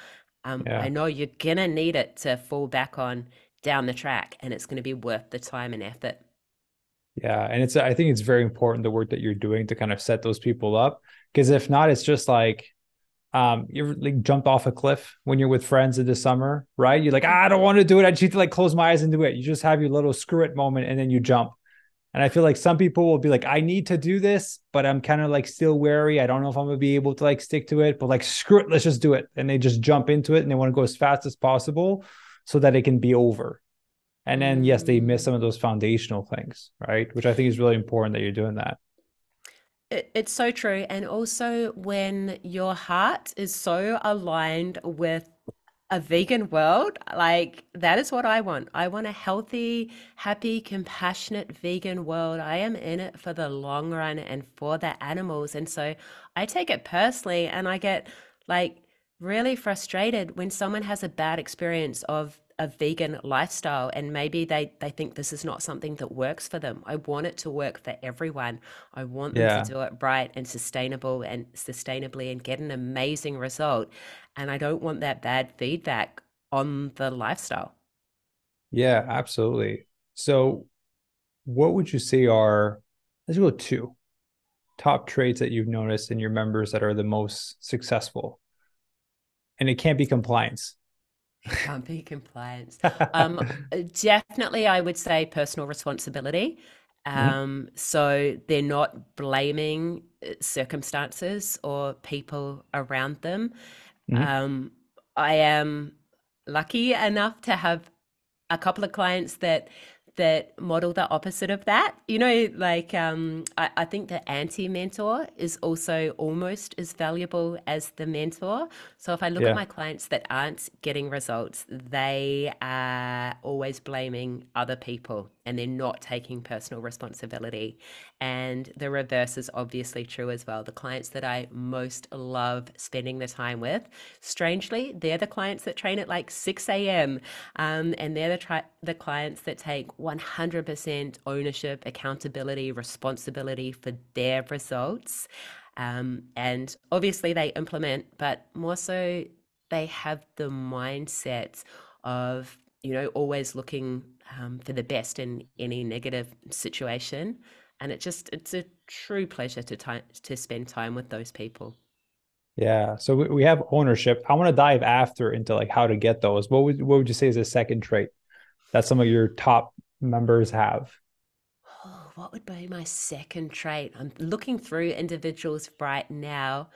um, 0.44 0.66
Yeah. 0.66 0.78
I 0.78 0.88
know 0.88 1.06
you're 1.06 1.28
gonna 1.38 1.68
need 1.68 1.96
it 1.96 2.16
to 2.18 2.36
fall 2.36 2.66
back 2.68 2.98
on 2.98 3.28
down 3.62 3.86
the 3.86 3.94
track, 3.94 4.36
and 4.40 4.52
it's 4.52 4.66
gonna 4.66 4.82
be 4.82 4.94
worth 4.94 5.30
the 5.30 5.38
time 5.38 5.74
and 5.74 5.82
effort. 5.82 6.18
Yeah, 7.22 7.46
and 7.50 7.62
it's 7.62 7.76
I 7.76 7.94
think 7.94 8.10
it's 8.10 8.20
very 8.20 8.42
important 8.42 8.82
the 8.82 8.90
work 8.90 9.10
that 9.10 9.20
you're 9.20 9.34
doing 9.34 9.66
to 9.68 9.74
kind 9.74 9.92
of 9.92 10.00
set 10.00 10.22
those 10.22 10.38
people 10.38 10.76
up 10.76 11.02
because 11.32 11.50
if 11.50 11.68
not, 11.70 11.90
it's 11.90 12.02
just 12.02 12.28
like 12.28 12.68
um 13.34 13.66
you 13.68 13.92
like 13.92 14.22
jumped 14.22 14.46
off 14.46 14.66
a 14.66 14.72
cliff 14.72 15.16
when 15.24 15.38
you're 15.38 15.48
with 15.48 15.64
friends 15.64 15.98
in 15.98 16.06
the 16.06 16.14
summer, 16.14 16.66
right? 16.76 17.02
You're 17.02 17.12
like, 17.12 17.24
ah, 17.26 17.44
I 17.44 17.48
don't 17.48 17.62
want 17.62 17.78
to 17.78 17.84
do 17.84 17.98
it. 18.00 18.06
I 18.06 18.10
just 18.10 18.22
need 18.22 18.32
to 18.32 18.38
like 18.38 18.50
close 18.50 18.74
my 18.74 18.90
eyes 18.90 19.02
and 19.02 19.12
do 19.12 19.22
it. 19.22 19.36
You 19.36 19.42
just 19.42 19.62
have 19.62 19.80
your 19.80 19.90
little 19.90 20.12
screw 20.12 20.44
it 20.44 20.56
moment 20.56 20.88
and 20.88 20.98
then 20.98 21.10
you 21.10 21.20
jump. 21.20 21.52
And 22.14 22.22
I 22.22 22.30
feel 22.30 22.42
like 22.42 22.56
some 22.56 22.78
people 22.78 23.06
will 23.06 23.18
be 23.18 23.28
like, 23.28 23.44
I 23.44 23.60
need 23.60 23.88
to 23.88 23.98
do 23.98 24.18
this, 24.18 24.60
but 24.72 24.86
I'm 24.86 25.00
kind 25.02 25.20
of 25.20 25.30
like 25.30 25.46
still 25.46 25.78
wary. 25.78 26.20
I 26.20 26.26
don't 26.26 26.42
know 26.42 26.48
if 26.48 26.56
I'm 26.56 26.66
gonna 26.66 26.78
be 26.78 26.94
able 26.94 27.14
to 27.14 27.24
like 27.24 27.40
stick 27.40 27.68
to 27.68 27.80
it, 27.80 27.98
but 27.98 28.08
like 28.08 28.22
screw 28.22 28.60
it, 28.60 28.70
let's 28.70 28.84
just 28.84 29.02
do 29.02 29.14
it. 29.14 29.26
And 29.36 29.48
they 29.48 29.58
just 29.58 29.80
jump 29.80 30.08
into 30.08 30.34
it 30.34 30.42
and 30.42 30.50
they 30.50 30.54
want 30.54 30.70
to 30.70 30.74
go 30.74 30.82
as 30.82 30.96
fast 30.96 31.26
as 31.26 31.36
possible 31.36 32.04
so 32.44 32.58
that 32.60 32.76
it 32.76 32.82
can 32.82 32.98
be 32.98 33.14
over. 33.14 33.60
And 34.28 34.42
then 34.42 34.62
yes, 34.62 34.82
they 34.82 35.00
miss 35.00 35.24
some 35.24 35.34
of 35.34 35.40
those 35.40 35.56
foundational 35.56 36.22
things, 36.22 36.70
right? 36.86 37.12
Which 37.14 37.26
I 37.26 37.32
think 37.32 37.48
is 37.48 37.58
really 37.58 37.74
important 37.74 38.14
that 38.14 38.20
you're 38.20 38.30
doing 38.30 38.56
that. 38.56 38.78
It, 39.90 40.10
it's 40.14 40.32
so 40.32 40.50
true. 40.50 40.84
And 40.90 41.06
also, 41.06 41.72
when 41.72 42.38
your 42.42 42.74
heart 42.74 43.32
is 43.38 43.54
so 43.54 43.98
aligned 44.02 44.78
with 44.84 45.28
a 45.90 45.98
vegan 45.98 46.50
world, 46.50 46.98
like 47.16 47.64
that 47.72 47.98
is 47.98 48.12
what 48.12 48.26
I 48.26 48.42
want. 48.42 48.68
I 48.74 48.88
want 48.88 49.06
a 49.06 49.12
healthy, 49.12 49.90
happy, 50.16 50.60
compassionate 50.60 51.56
vegan 51.56 52.04
world. 52.04 52.40
I 52.40 52.58
am 52.58 52.76
in 52.76 53.00
it 53.00 53.18
for 53.18 53.32
the 53.32 53.48
long 53.48 53.90
run 53.90 54.18
and 54.18 54.44
for 54.56 54.76
the 54.76 55.02
animals. 55.02 55.54
And 55.54 55.66
so 55.66 55.94
I 56.36 56.44
take 56.44 56.68
it 56.68 56.84
personally 56.84 57.46
and 57.46 57.66
I 57.66 57.78
get 57.78 58.08
like 58.46 58.82
really 59.20 59.56
frustrated 59.56 60.36
when 60.36 60.50
someone 60.50 60.82
has 60.82 61.02
a 61.02 61.08
bad 61.08 61.38
experience 61.38 62.02
of 62.02 62.38
a 62.58 62.66
vegan 62.66 63.20
lifestyle 63.22 63.90
and 63.94 64.12
maybe 64.12 64.44
they 64.44 64.72
they 64.80 64.90
think 64.90 65.14
this 65.14 65.32
is 65.32 65.44
not 65.44 65.62
something 65.62 65.94
that 65.96 66.10
works 66.10 66.48
for 66.48 66.58
them. 66.58 66.82
I 66.86 66.96
want 66.96 67.26
it 67.26 67.36
to 67.38 67.50
work 67.50 67.82
for 67.82 67.96
everyone. 68.02 68.60
I 68.94 69.04
want 69.04 69.34
them 69.34 69.64
to 69.64 69.72
do 69.72 69.80
it 69.82 69.92
right 70.00 70.30
and 70.34 70.46
sustainable 70.46 71.22
and 71.22 71.46
sustainably 71.52 72.32
and 72.32 72.42
get 72.42 72.58
an 72.58 72.70
amazing 72.70 73.38
result. 73.38 73.92
And 74.36 74.50
I 74.50 74.58
don't 74.58 74.82
want 74.82 75.00
that 75.00 75.22
bad 75.22 75.52
feedback 75.56 76.22
on 76.50 76.92
the 76.96 77.10
lifestyle. 77.10 77.74
Yeah, 78.70 79.04
absolutely. 79.08 79.86
So 80.14 80.66
what 81.44 81.74
would 81.74 81.92
you 81.92 81.98
say 81.98 82.26
are, 82.26 82.80
let's 83.26 83.38
go 83.38 83.50
two 83.50 83.94
top 84.76 85.06
traits 85.06 85.40
that 85.40 85.50
you've 85.50 85.68
noticed 85.68 86.10
in 86.10 86.18
your 86.18 86.30
members 86.30 86.72
that 86.72 86.82
are 86.82 86.94
the 86.94 87.04
most 87.04 87.56
successful? 87.64 88.40
And 89.60 89.68
it 89.68 89.76
can't 89.76 89.98
be 89.98 90.06
compliance. 90.06 90.76
Can't 91.44 91.84
be 91.84 92.02
compliance. 92.02 92.78
Um, 93.14 93.40
definitely, 94.02 94.66
I 94.66 94.80
would 94.80 94.96
say 94.96 95.26
personal 95.26 95.66
responsibility. 95.66 96.58
Mhm. 97.14 97.14
Um, 97.14 97.68
so 97.74 98.36
they're 98.48 98.62
not 98.62 99.16
blaming 99.16 100.02
uh, 100.22 100.34
circumstances 100.40 101.58
or 101.64 101.94
people 101.94 102.64
around 102.74 103.16
them. 103.22 103.52
Mhm. 104.10 104.26
Um, 104.26 104.72
I 105.16 105.34
am 105.34 105.92
lucky 106.46 106.92
enough 106.94 107.40
to 107.42 107.56
have 107.56 107.90
a 108.50 108.58
couple 108.58 108.84
of 108.84 108.92
clients 108.92 109.36
that 109.38 109.68
that 110.18 110.60
model 110.60 110.92
the 110.92 111.08
opposite 111.10 111.50
of 111.50 111.64
that. 111.64 111.96
You 112.06 112.18
know, 112.18 112.48
like 112.54 112.92
um, 112.92 113.44
I, 113.56 113.70
I 113.78 113.84
think 113.86 114.08
the 114.08 114.28
anti 114.30 114.68
mentor 114.68 115.26
is 115.36 115.56
also 115.62 116.10
almost 116.18 116.74
as 116.76 116.92
valuable 116.92 117.58
as 117.66 117.90
the 117.96 118.06
mentor. 118.06 118.68
So 118.98 119.14
if 119.14 119.22
I 119.22 119.30
look 119.30 119.42
yeah. 119.42 119.50
at 119.50 119.54
my 119.54 119.64
clients 119.64 120.08
that 120.08 120.26
aren't 120.28 120.68
getting 120.82 121.08
results, 121.08 121.64
they 121.68 122.52
are 122.60 123.36
always 123.42 123.80
blaming 123.80 124.44
other 124.54 124.76
people 124.76 125.30
and 125.46 125.58
they're 125.58 125.66
not 125.66 126.02
taking 126.02 126.42
personal 126.42 126.82
responsibility. 126.82 127.78
And 128.20 128.72
the 128.76 128.90
reverse 128.90 129.38
is 129.38 129.48
obviously 129.54 130.04
true 130.04 130.30
as 130.30 130.46
well. 130.46 130.64
The 130.64 130.72
clients 130.72 131.10
that 131.10 131.24
I 131.24 131.46
most 131.52 132.08
love 132.12 132.70
spending 132.76 133.18
the 133.18 133.28
time 133.28 133.60
with, 133.60 133.88
strangely, 134.20 134.92
they're 134.96 135.18
the 135.18 135.26
clients 135.26 135.64
that 135.64 135.76
train 135.76 136.00
at 136.00 136.08
like 136.08 136.30
6 136.30 136.68
a.m. 136.68 137.20
Um, 137.56 137.94
and 137.96 138.16
they're 138.16 138.30
the, 138.30 138.38
tri- 138.38 138.64
the 138.82 138.94
clients 138.94 139.42
that 139.42 139.58
take 139.58 139.88
100% 139.98 141.18
ownership, 141.26 141.84
accountability, 141.86 142.72
responsibility 142.72 143.70
for 143.70 143.92
their 144.14 144.44
results. 144.50 145.28
Um, 145.76 146.24
and 146.34 146.74
obviously 146.90 147.32
they 147.32 147.48
implement, 147.50 148.06
but 148.18 148.46
more 148.54 148.76
so 148.76 149.24
they 149.70 149.86
have 149.86 150.26
the 150.36 150.50
mindset 150.50 151.62
of, 152.02 152.56
you 152.82 152.92
know, 152.92 153.06
always 153.08 153.54
looking 153.54 154.02
um, 154.38 154.58
for 154.58 154.72
the 154.72 154.82
best 154.82 155.18
in 155.18 155.44
any 155.58 155.84
negative 155.84 156.34
situation. 156.50 157.38
And 157.80 157.92
it 157.92 158.00
just, 158.00 158.28
it's 158.32 158.54
a 158.54 158.64
true 158.86 159.26
pleasure 159.26 159.62
to 159.62 159.76
time 159.76 160.02
to 160.22 160.36
spend 160.36 160.68
time 160.68 160.94
with 160.94 161.10
those 161.10 161.30
people. 161.30 161.76
Yeah. 162.56 162.96
So 162.96 163.14
we, 163.14 163.28
we 163.28 163.44
have 163.44 163.62
ownership. 163.70 164.24
I 164.28 164.34
want 164.34 164.48
to 164.48 164.56
dive 164.56 164.82
after 164.82 165.32
into 165.32 165.54
like 165.54 165.70
how 165.70 165.86
to 165.86 165.96
get 165.96 166.20
those. 166.20 166.50
What 166.50 166.64
would, 166.64 166.82
what 166.82 166.98
would 166.98 167.08
you 167.08 167.14
say 167.14 167.28
is 167.28 167.36
a 167.36 167.44
second 167.44 167.82
trait 167.82 168.08
that 168.72 168.84
some 168.84 168.98
of 168.98 169.06
your 169.06 169.28
top 169.28 169.72
members 170.00 170.50
have? 170.50 170.90
Oh, 171.84 172.10
what 172.16 172.32
would 172.32 172.44
be 172.44 172.66
my 172.66 172.82
second 172.82 173.52
trait? 173.52 173.94
I'm 173.96 174.10
looking 174.18 174.58
through 174.58 174.90
individuals 174.90 175.70
right 175.78 176.10
now. 176.10 176.70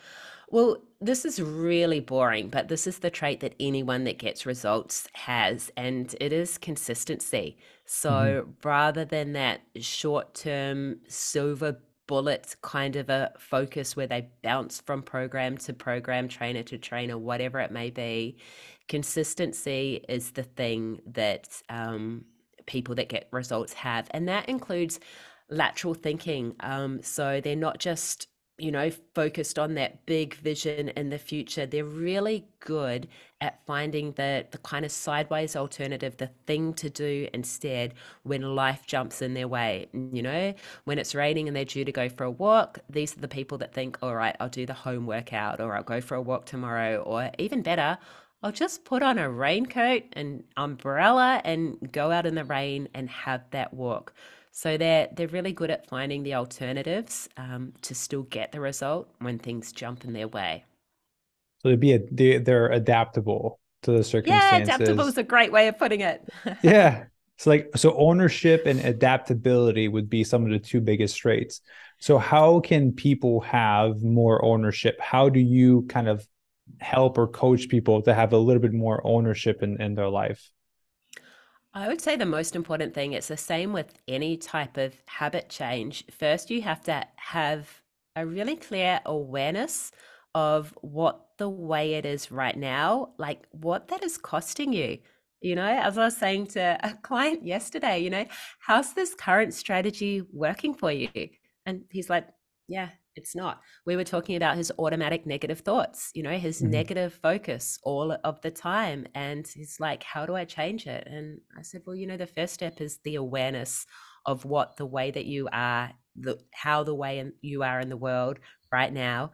Well, 0.51 0.77
this 1.01 1.25
is 1.25 1.41
really 1.41 1.99
boring, 2.01 2.49
but 2.49 2.69
this 2.69 2.87
is 2.87 2.99
the 2.99 3.11
trait 3.11 3.41
that 3.41 3.55
anyone 3.59 4.05
that 4.05 4.19
gets 4.19 4.45
results 4.45 5.09
has, 5.15 5.73
and 5.79 6.15
it 6.21 6.31
is 6.31 6.59
consistency. 6.59 7.57
So 7.94 8.11
mm-hmm. 8.11 8.50
rather 8.66 9.05
than 9.05 9.35
that 9.35 9.61
short 9.76 10.33
term 10.35 11.00
silver 11.09 11.78
bullet 12.07 12.57
kind 12.62 12.96
of 12.96 13.11
a 13.11 13.33
focus 13.38 13.94
where 13.94 14.07
they 14.07 14.31
bounce 14.42 14.81
from 14.81 15.02
program 15.02 15.59
to 15.59 15.74
program, 15.74 16.26
trainer 16.26 16.62
to 16.62 16.78
trainer, 16.78 17.18
whatever 17.18 17.61
it 17.61 17.70
may 17.70 17.90
be, 17.90 18.38
consistency 18.88 20.02
is 20.09 20.31
the 20.31 20.42
thing 20.42 21.02
that 21.07 21.62
um, 21.68 22.24
people 22.64 22.94
that 22.94 23.11
get 23.11 23.28
results 23.31 23.74
have. 23.74 24.09
And 24.12 24.26
that 24.26 24.48
includes 24.48 24.98
lateral 25.50 25.92
thinking. 25.92 26.57
Um, 26.61 27.02
so 27.02 27.42
they're 27.42 27.55
not 27.55 27.78
just 27.78 28.26
you 28.62 28.70
know, 28.70 28.90
focused 29.14 29.59
on 29.59 29.75
that 29.75 30.07
big 30.07 30.35
vision 30.37 30.88
in 30.90 31.11
the 31.11 31.18
future. 31.18 31.66
They're 31.66 31.85
really 31.85 32.46
good 32.61 33.09
at 33.40 33.61
finding 33.66 34.12
the 34.12 34.46
the 34.53 34.59
kind 34.59 34.85
of 34.85 34.92
sideways 34.92 35.57
alternative, 35.57 36.16
the 36.16 36.31
thing 36.46 36.72
to 36.75 36.88
do 36.88 37.29
instead 37.35 37.94
when 38.22 38.42
life 38.55 38.87
jumps 38.87 39.20
in 39.20 39.35
their 39.35 39.48
way. 39.48 39.88
You 39.92 40.22
know, 40.22 40.55
when 40.85 40.98
it's 41.01 41.14
raining 41.14 41.48
and 41.48 41.57
they're 41.57 41.64
due 41.64 41.85
to 41.85 41.92
go 41.92 42.09
for 42.09 42.25
a 42.25 42.31
walk, 42.31 42.79
these 42.88 43.16
are 43.16 43.20
the 43.20 43.29
people 43.29 43.59
that 43.59 43.75
think, 43.75 43.98
all 44.03 44.14
right, 44.14 44.37
I'll 44.38 44.48
do 44.48 44.64
the 44.64 44.75
home 44.75 45.07
workout 45.07 45.61
or 45.61 45.75
I'll 45.77 45.83
go 45.83 46.01
for 46.01 46.14
a 46.14 46.22
walk 46.22 46.46
tomorrow, 46.46 46.98
or 47.03 47.31
even 47.38 47.62
better, 47.62 47.98
I'll 48.44 48.53
just 48.53 48.85
put 48.85 49.03
on 49.03 49.18
a 49.18 49.29
raincoat 49.31 50.05
and 50.14 50.44
umbrella 50.57 51.40
and 51.44 51.79
go 51.92 52.11
out 52.12 52.27
in 52.27 52.35
the 52.37 52.44
rain 52.44 52.88
and 52.94 53.09
have 53.11 53.42
that 53.51 53.75
walk. 53.75 54.14
So 54.53 54.77
they're 54.77 55.09
they're 55.12 55.29
really 55.29 55.53
good 55.53 55.71
at 55.71 55.88
finding 55.88 56.23
the 56.23 56.35
alternatives 56.35 57.29
um, 57.38 57.73
to 57.83 57.95
still 57.95 58.25
get 58.25 58.53
the 58.53 58.61
result 58.61 59.09
when 59.19 59.38
things 59.38 59.73
jump 59.73 60.05
in 60.05 60.12
their 60.12 60.29
way. 60.29 60.65
So 61.61 61.71
they'd 61.71 61.81
be 61.81 61.95
a, 61.95 62.01
they, 62.11 62.38
they're 62.38 62.71
adaptable 62.71 63.59
to 63.83 63.93
the 63.93 64.05
circumstances. 64.05 64.69
Yeah, 64.69 64.75
adaptable 64.75 65.07
is 65.07 65.17
a 65.17 65.23
great 65.23 65.53
way 65.53 65.69
of 65.69 65.79
putting 65.79 66.01
it. 66.01 66.29
yeah. 66.62 67.05
So 67.38 67.51
like 67.51 67.71
so 67.77 67.97
ownership 67.97 68.67
and 68.67 68.79
adaptability 68.81 69.88
would 69.88 70.11
be 70.11 70.23
some 70.23 70.45
of 70.45 70.51
the 70.51 70.59
two 70.59 70.83
biggest 70.83 71.17
traits. 71.17 71.62
So 71.99 72.19
how 72.19 72.61
can 72.61 72.93
people 72.93 73.41
have 73.41 74.03
more 74.03 74.45
ownership? 74.45 75.01
How 75.01 75.31
do 75.31 75.41
you 75.41 75.87
kind 75.88 76.09
of 76.09 76.27
help 76.79 77.17
or 77.17 77.27
coach 77.27 77.69
people 77.69 78.03
to 78.03 78.12
have 78.12 78.35
a 78.35 78.38
little 78.38 78.61
bit 78.61 78.75
more 78.75 79.01
ownership 79.05 79.62
in, 79.62 79.81
in 79.81 79.95
their 79.95 80.11
life? 80.11 80.51
I 81.74 81.88
would 81.88 82.02
say 82.02 82.16
the 82.16 82.26
most 82.26 82.54
important 82.54 82.92
thing, 82.92 83.12
it's 83.12 83.28
the 83.28 83.37
same 83.37 83.72
with 83.72 83.94
any 84.06 84.37
type 84.37 84.76
of 84.76 84.94
habit 85.06 85.48
change. 85.48 86.04
First, 86.11 86.50
you 86.50 86.61
have 86.62 86.82
to 86.82 87.06
have 87.16 87.80
a 88.14 88.26
really 88.26 88.56
clear 88.56 89.00
awareness 89.06 89.90
of 90.35 90.74
what 90.82 91.28
the 91.38 91.48
way 91.48 91.94
it 91.94 92.04
is 92.04 92.30
right 92.30 92.56
now, 92.56 93.14
like 93.18 93.46
what 93.52 93.88
that 93.88 94.04
is 94.04 94.18
costing 94.18 94.72
you. 94.72 94.98
You 95.40 95.56
know, 95.56 95.66
as 95.66 95.96
I 95.96 96.04
was 96.04 96.16
saying 96.16 96.48
to 96.48 96.78
a 96.82 96.94
client 97.02 97.46
yesterday, 97.46 98.00
you 98.00 98.11
know, 98.11 98.26
how's 98.61 98.92
this 98.92 99.14
current 99.14 99.54
strategy 99.54 100.22
working 100.30 100.74
for 100.74 100.92
you? 100.92 101.08
And 101.64 101.85
he's 101.90 102.11
like, 102.11 102.28
yeah, 102.68 102.90
it's 103.14 103.35
not. 103.35 103.61
We 103.87 103.96
were 103.96 104.05
talking 104.05 104.37
about 104.37 104.57
his 104.57 104.72
automatic 104.79 105.27
negative 105.27 105.61
thoughts, 105.61 106.11
you 106.14 106.22
know, 106.22 106.38
his 106.38 106.61
mm-hmm. 106.61 106.70
negative 106.70 107.18
focus 107.22 107.79
all 107.83 108.16
of 108.25 108.40
the 108.40 108.51
time. 108.51 109.07
And 109.14 109.46
he's 109.46 109.79
like, 109.81 110.03
how 110.03 110.27
do 110.27 110.35
I 110.35 110.44
change 110.44 110.87
it? 110.87 111.07
And 111.07 111.40
I 111.59 111.62
said, 111.62 111.83
well, 111.87 111.96
you 111.96 112.07
know, 112.07 112.16
the 112.16 112.27
first 112.27 112.55
step 112.55 112.81
is 112.81 112.98
the 113.05 113.16
awareness 113.16 113.87
of 114.25 114.44
what 114.44 114.77
the 114.77 114.87
way 114.87 115.11
that 115.11 115.27
you 115.27 115.48
are, 115.53 115.92
the 116.16 116.38
how 116.53 116.85
the 116.85 116.94
way 116.94 117.25
you 117.40 117.62
are 117.62 117.81
in 117.81 117.88
the 117.88 117.96
world 117.96 118.38
right 118.70 118.92
now. 118.92 119.33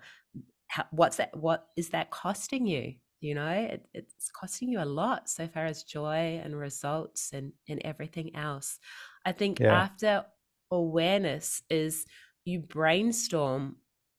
How, 0.69 0.85
what's 0.91 1.17
that? 1.17 1.37
What 1.37 1.67
is 1.77 1.91
that 1.91 2.11
costing 2.11 2.67
you? 2.67 2.95
You 3.21 3.35
know, 3.35 3.49
it, 3.49 3.87
it's 3.95 4.31
costing 4.31 4.69
you 4.69 4.81
a 4.81 4.85
lot 4.85 5.29
so 5.29 5.49
far 5.49 5.67
as 5.67 5.83
joy 5.83 6.41
and 6.43 6.59
results 6.59 7.31
and 7.33 7.53
and 7.69 7.81
everything 7.85 8.35
else. 8.37 8.79
I 9.25 9.33
think 9.33 9.61
yeah. 9.61 9.75
after 9.75 10.25
awareness 10.71 11.63
is 11.71 12.07
you 12.49 12.61
brainstorm 12.61 13.77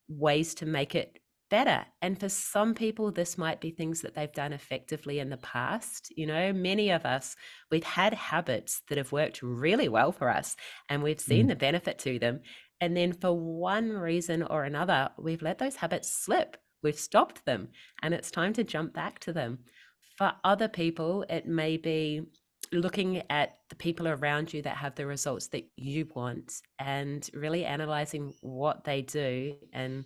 ways 0.08 0.56
to 0.56 0.66
make 0.66 0.96
it 0.96 1.20
better. 1.50 1.86
And 2.02 2.20
for 2.20 2.30
some 2.30 2.74
people, 2.74 3.12
this 3.12 3.38
might 3.38 3.60
be 3.60 3.72
things 3.72 4.02
that 4.02 4.14
they've 4.14 4.32
done 4.32 4.54
effectively 4.54 5.20
in 5.20 5.30
the 5.30 5.38
past. 5.38 6.14
You 6.16 6.28
know, 6.28 6.54
many 6.54 6.92
of 6.92 7.06
us, 7.06 7.36
we've 7.72 7.84
had 7.84 8.14
habits 8.14 8.82
that 8.88 8.98
have 8.98 9.12
worked 9.12 9.42
really 9.42 9.90
well 9.90 10.12
for 10.12 10.30
us 10.30 10.56
and 10.90 11.02
we've 11.02 11.20
seen 11.20 11.46
mm. 11.46 11.50
the 11.50 11.56
benefit 11.56 11.98
to 12.00 12.20
them. 12.20 12.42
And 12.82 12.96
then 12.96 13.14
for 13.14 13.34
one 13.34 13.90
reason 13.90 14.44
or 14.44 14.64
another, 14.64 15.10
we've 15.18 15.42
let 15.42 15.58
those 15.58 15.76
habits 15.76 16.12
slip. 16.12 16.58
We've 16.84 17.00
stopped 17.00 17.46
them 17.46 17.70
and 18.02 18.14
it's 18.14 18.32
time 18.32 18.54
to 18.54 18.64
jump 18.64 18.94
back 18.94 19.20
to 19.20 19.34
them. 19.34 19.60
For 20.18 20.34
other 20.44 20.68
people, 20.68 21.26
it 21.30 21.48
may 21.48 21.78
be 21.78 22.24
looking 22.72 23.24
at 23.30 23.58
the 23.70 23.76
people 23.76 24.08
around 24.08 24.54
you 24.54 24.62
that 24.62 24.78
have 24.78 24.96
the 24.96 25.06
results 25.06 25.48
that 25.48 25.68
you 25.76 26.08
want 26.14 26.62
and 26.78 27.30
really 27.34 27.66
analyzing 27.66 28.34
what 28.42 28.84
they 28.84 29.02
do 29.02 29.56
and 29.74 30.06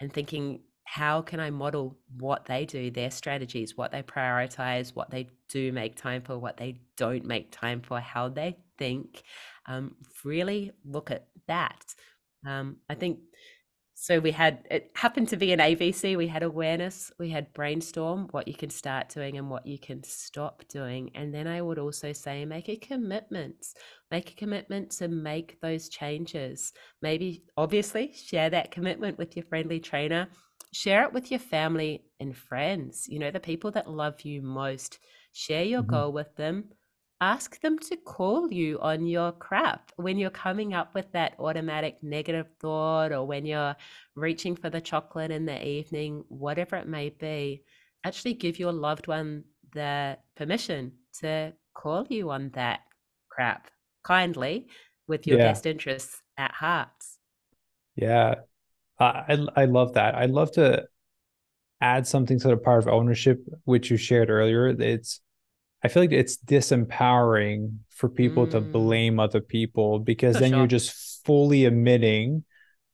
and 0.00 0.12
thinking 0.12 0.60
how 0.84 1.22
can 1.22 1.40
I 1.40 1.50
model 1.50 1.96
what 2.18 2.44
they 2.44 2.66
do, 2.66 2.90
their 2.90 3.10
strategies, 3.10 3.76
what 3.76 3.92
they 3.92 4.02
prioritize, 4.02 4.94
what 4.94 5.10
they 5.10 5.28
do 5.48 5.72
make 5.72 5.96
time 5.96 6.22
for, 6.22 6.38
what 6.38 6.56
they 6.56 6.80
don't 6.96 7.24
make 7.24 7.50
time 7.52 7.80
for, 7.80 8.00
how 8.00 8.28
they 8.28 8.58
think. 8.78 9.22
Um, 9.66 9.94
really 10.24 10.72
look 10.84 11.10
at 11.10 11.28
that. 11.46 11.94
Um, 12.46 12.76
I 12.90 12.94
think 12.94 13.20
so 14.02 14.18
we 14.18 14.32
had 14.32 14.66
it 14.68 14.90
happened 14.96 15.28
to 15.28 15.36
be 15.36 15.52
an 15.52 15.60
ABC. 15.60 16.16
We 16.16 16.26
had 16.26 16.42
awareness, 16.42 17.12
we 17.20 17.30
had 17.30 17.54
brainstorm, 17.54 18.26
what 18.32 18.48
you 18.48 18.54
can 18.54 18.68
start 18.68 19.08
doing 19.10 19.38
and 19.38 19.48
what 19.48 19.64
you 19.64 19.78
can 19.78 20.02
stop 20.02 20.64
doing. 20.66 21.12
And 21.14 21.32
then 21.32 21.46
I 21.46 21.62
would 21.62 21.78
also 21.78 22.12
say 22.12 22.44
make 22.44 22.68
a 22.68 22.74
commitment. 22.74 23.64
Make 24.10 24.32
a 24.32 24.34
commitment 24.34 24.90
to 24.98 25.06
make 25.06 25.60
those 25.60 25.88
changes. 25.88 26.72
Maybe 27.00 27.44
obviously 27.56 28.12
share 28.12 28.50
that 28.50 28.72
commitment 28.72 29.18
with 29.18 29.36
your 29.36 29.44
friendly 29.44 29.78
trainer. 29.78 30.26
Share 30.72 31.04
it 31.04 31.12
with 31.12 31.30
your 31.30 31.38
family 31.38 32.02
and 32.18 32.36
friends, 32.36 33.06
you 33.08 33.20
know, 33.20 33.30
the 33.30 33.38
people 33.38 33.70
that 33.70 33.88
love 33.88 34.22
you 34.22 34.42
most. 34.42 34.98
Share 35.32 35.62
your 35.62 35.82
mm-hmm. 35.82 35.94
goal 35.94 36.12
with 36.12 36.34
them 36.34 36.64
ask 37.22 37.60
them 37.60 37.78
to 37.78 37.96
call 37.96 38.52
you 38.52 38.80
on 38.80 39.06
your 39.06 39.30
crap 39.30 39.92
when 39.94 40.18
you're 40.18 40.28
coming 40.28 40.74
up 40.74 40.92
with 40.92 41.10
that 41.12 41.36
automatic 41.38 42.02
negative 42.02 42.48
thought 42.58 43.12
or 43.12 43.24
when 43.24 43.46
you're 43.46 43.76
reaching 44.16 44.56
for 44.56 44.68
the 44.68 44.80
chocolate 44.80 45.30
in 45.30 45.46
the 45.46 45.64
evening, 45.64 46.24
whatever 46.28 46.74
it 46.74 46.88
may 46.88 47.10
be. 47.10 47.62
Actually, 48.02 48.34
give 48.34 48.58
your 48.58 48.72
loved 48.72 49.06
one 49.06 49.44
the 49.72 50.18
permission 50.34 50.90
to 51.20 51.52
call 51.74 52.04
you 52.08 52.28
on 52.32 52.50
that 52.54 52.80
crap 53.30 53.70
kindly 54.02 54.66
with 55.06 55.24
your 55.24 55.38
yeah. 55.38 55.44
best 55.44 55.64
interests 55.64 56.20
at 56.36 56.50
heart. 56.50 56.88
Yeah, 57.94 58.34
I 58.98 59.46
I 59.54 59.66
love 59.66 59.94
that. 59.94 60.16
I'd 60.16 60.30
love 60.30 60.50
to 60.52 60.86
add 61.80 62.04
something 62.04 62.40
to 62.40 62.48
the 62.48 62.56
part 62.56 62.82
of 62.82 62.88
ownership 62.88 63.46
which 63.62 63.92
you 63.92 63.96
shared 63.96 64.28
earlier. 64.28 64.66
It's 64.66 65.20
I 65.84 65.88
feel 65.88 66.02
like 66.02 66.12
it's 66.12 66.36
disempowering 66.38 67.78
for 67.90 68.08
people 68.08 68.46
to 68.48 68.60
Mm, 68.60 68.70
blame 68.72 69.20
other 69.20 69.40
people 69.40 69.98
because 69.98 70.36
for 70.36 70.40
then 70.40 70.54
you're 70.54 70.66
just 70.66 71.24
fully 71.24 71.64
admitting 71.64 72.44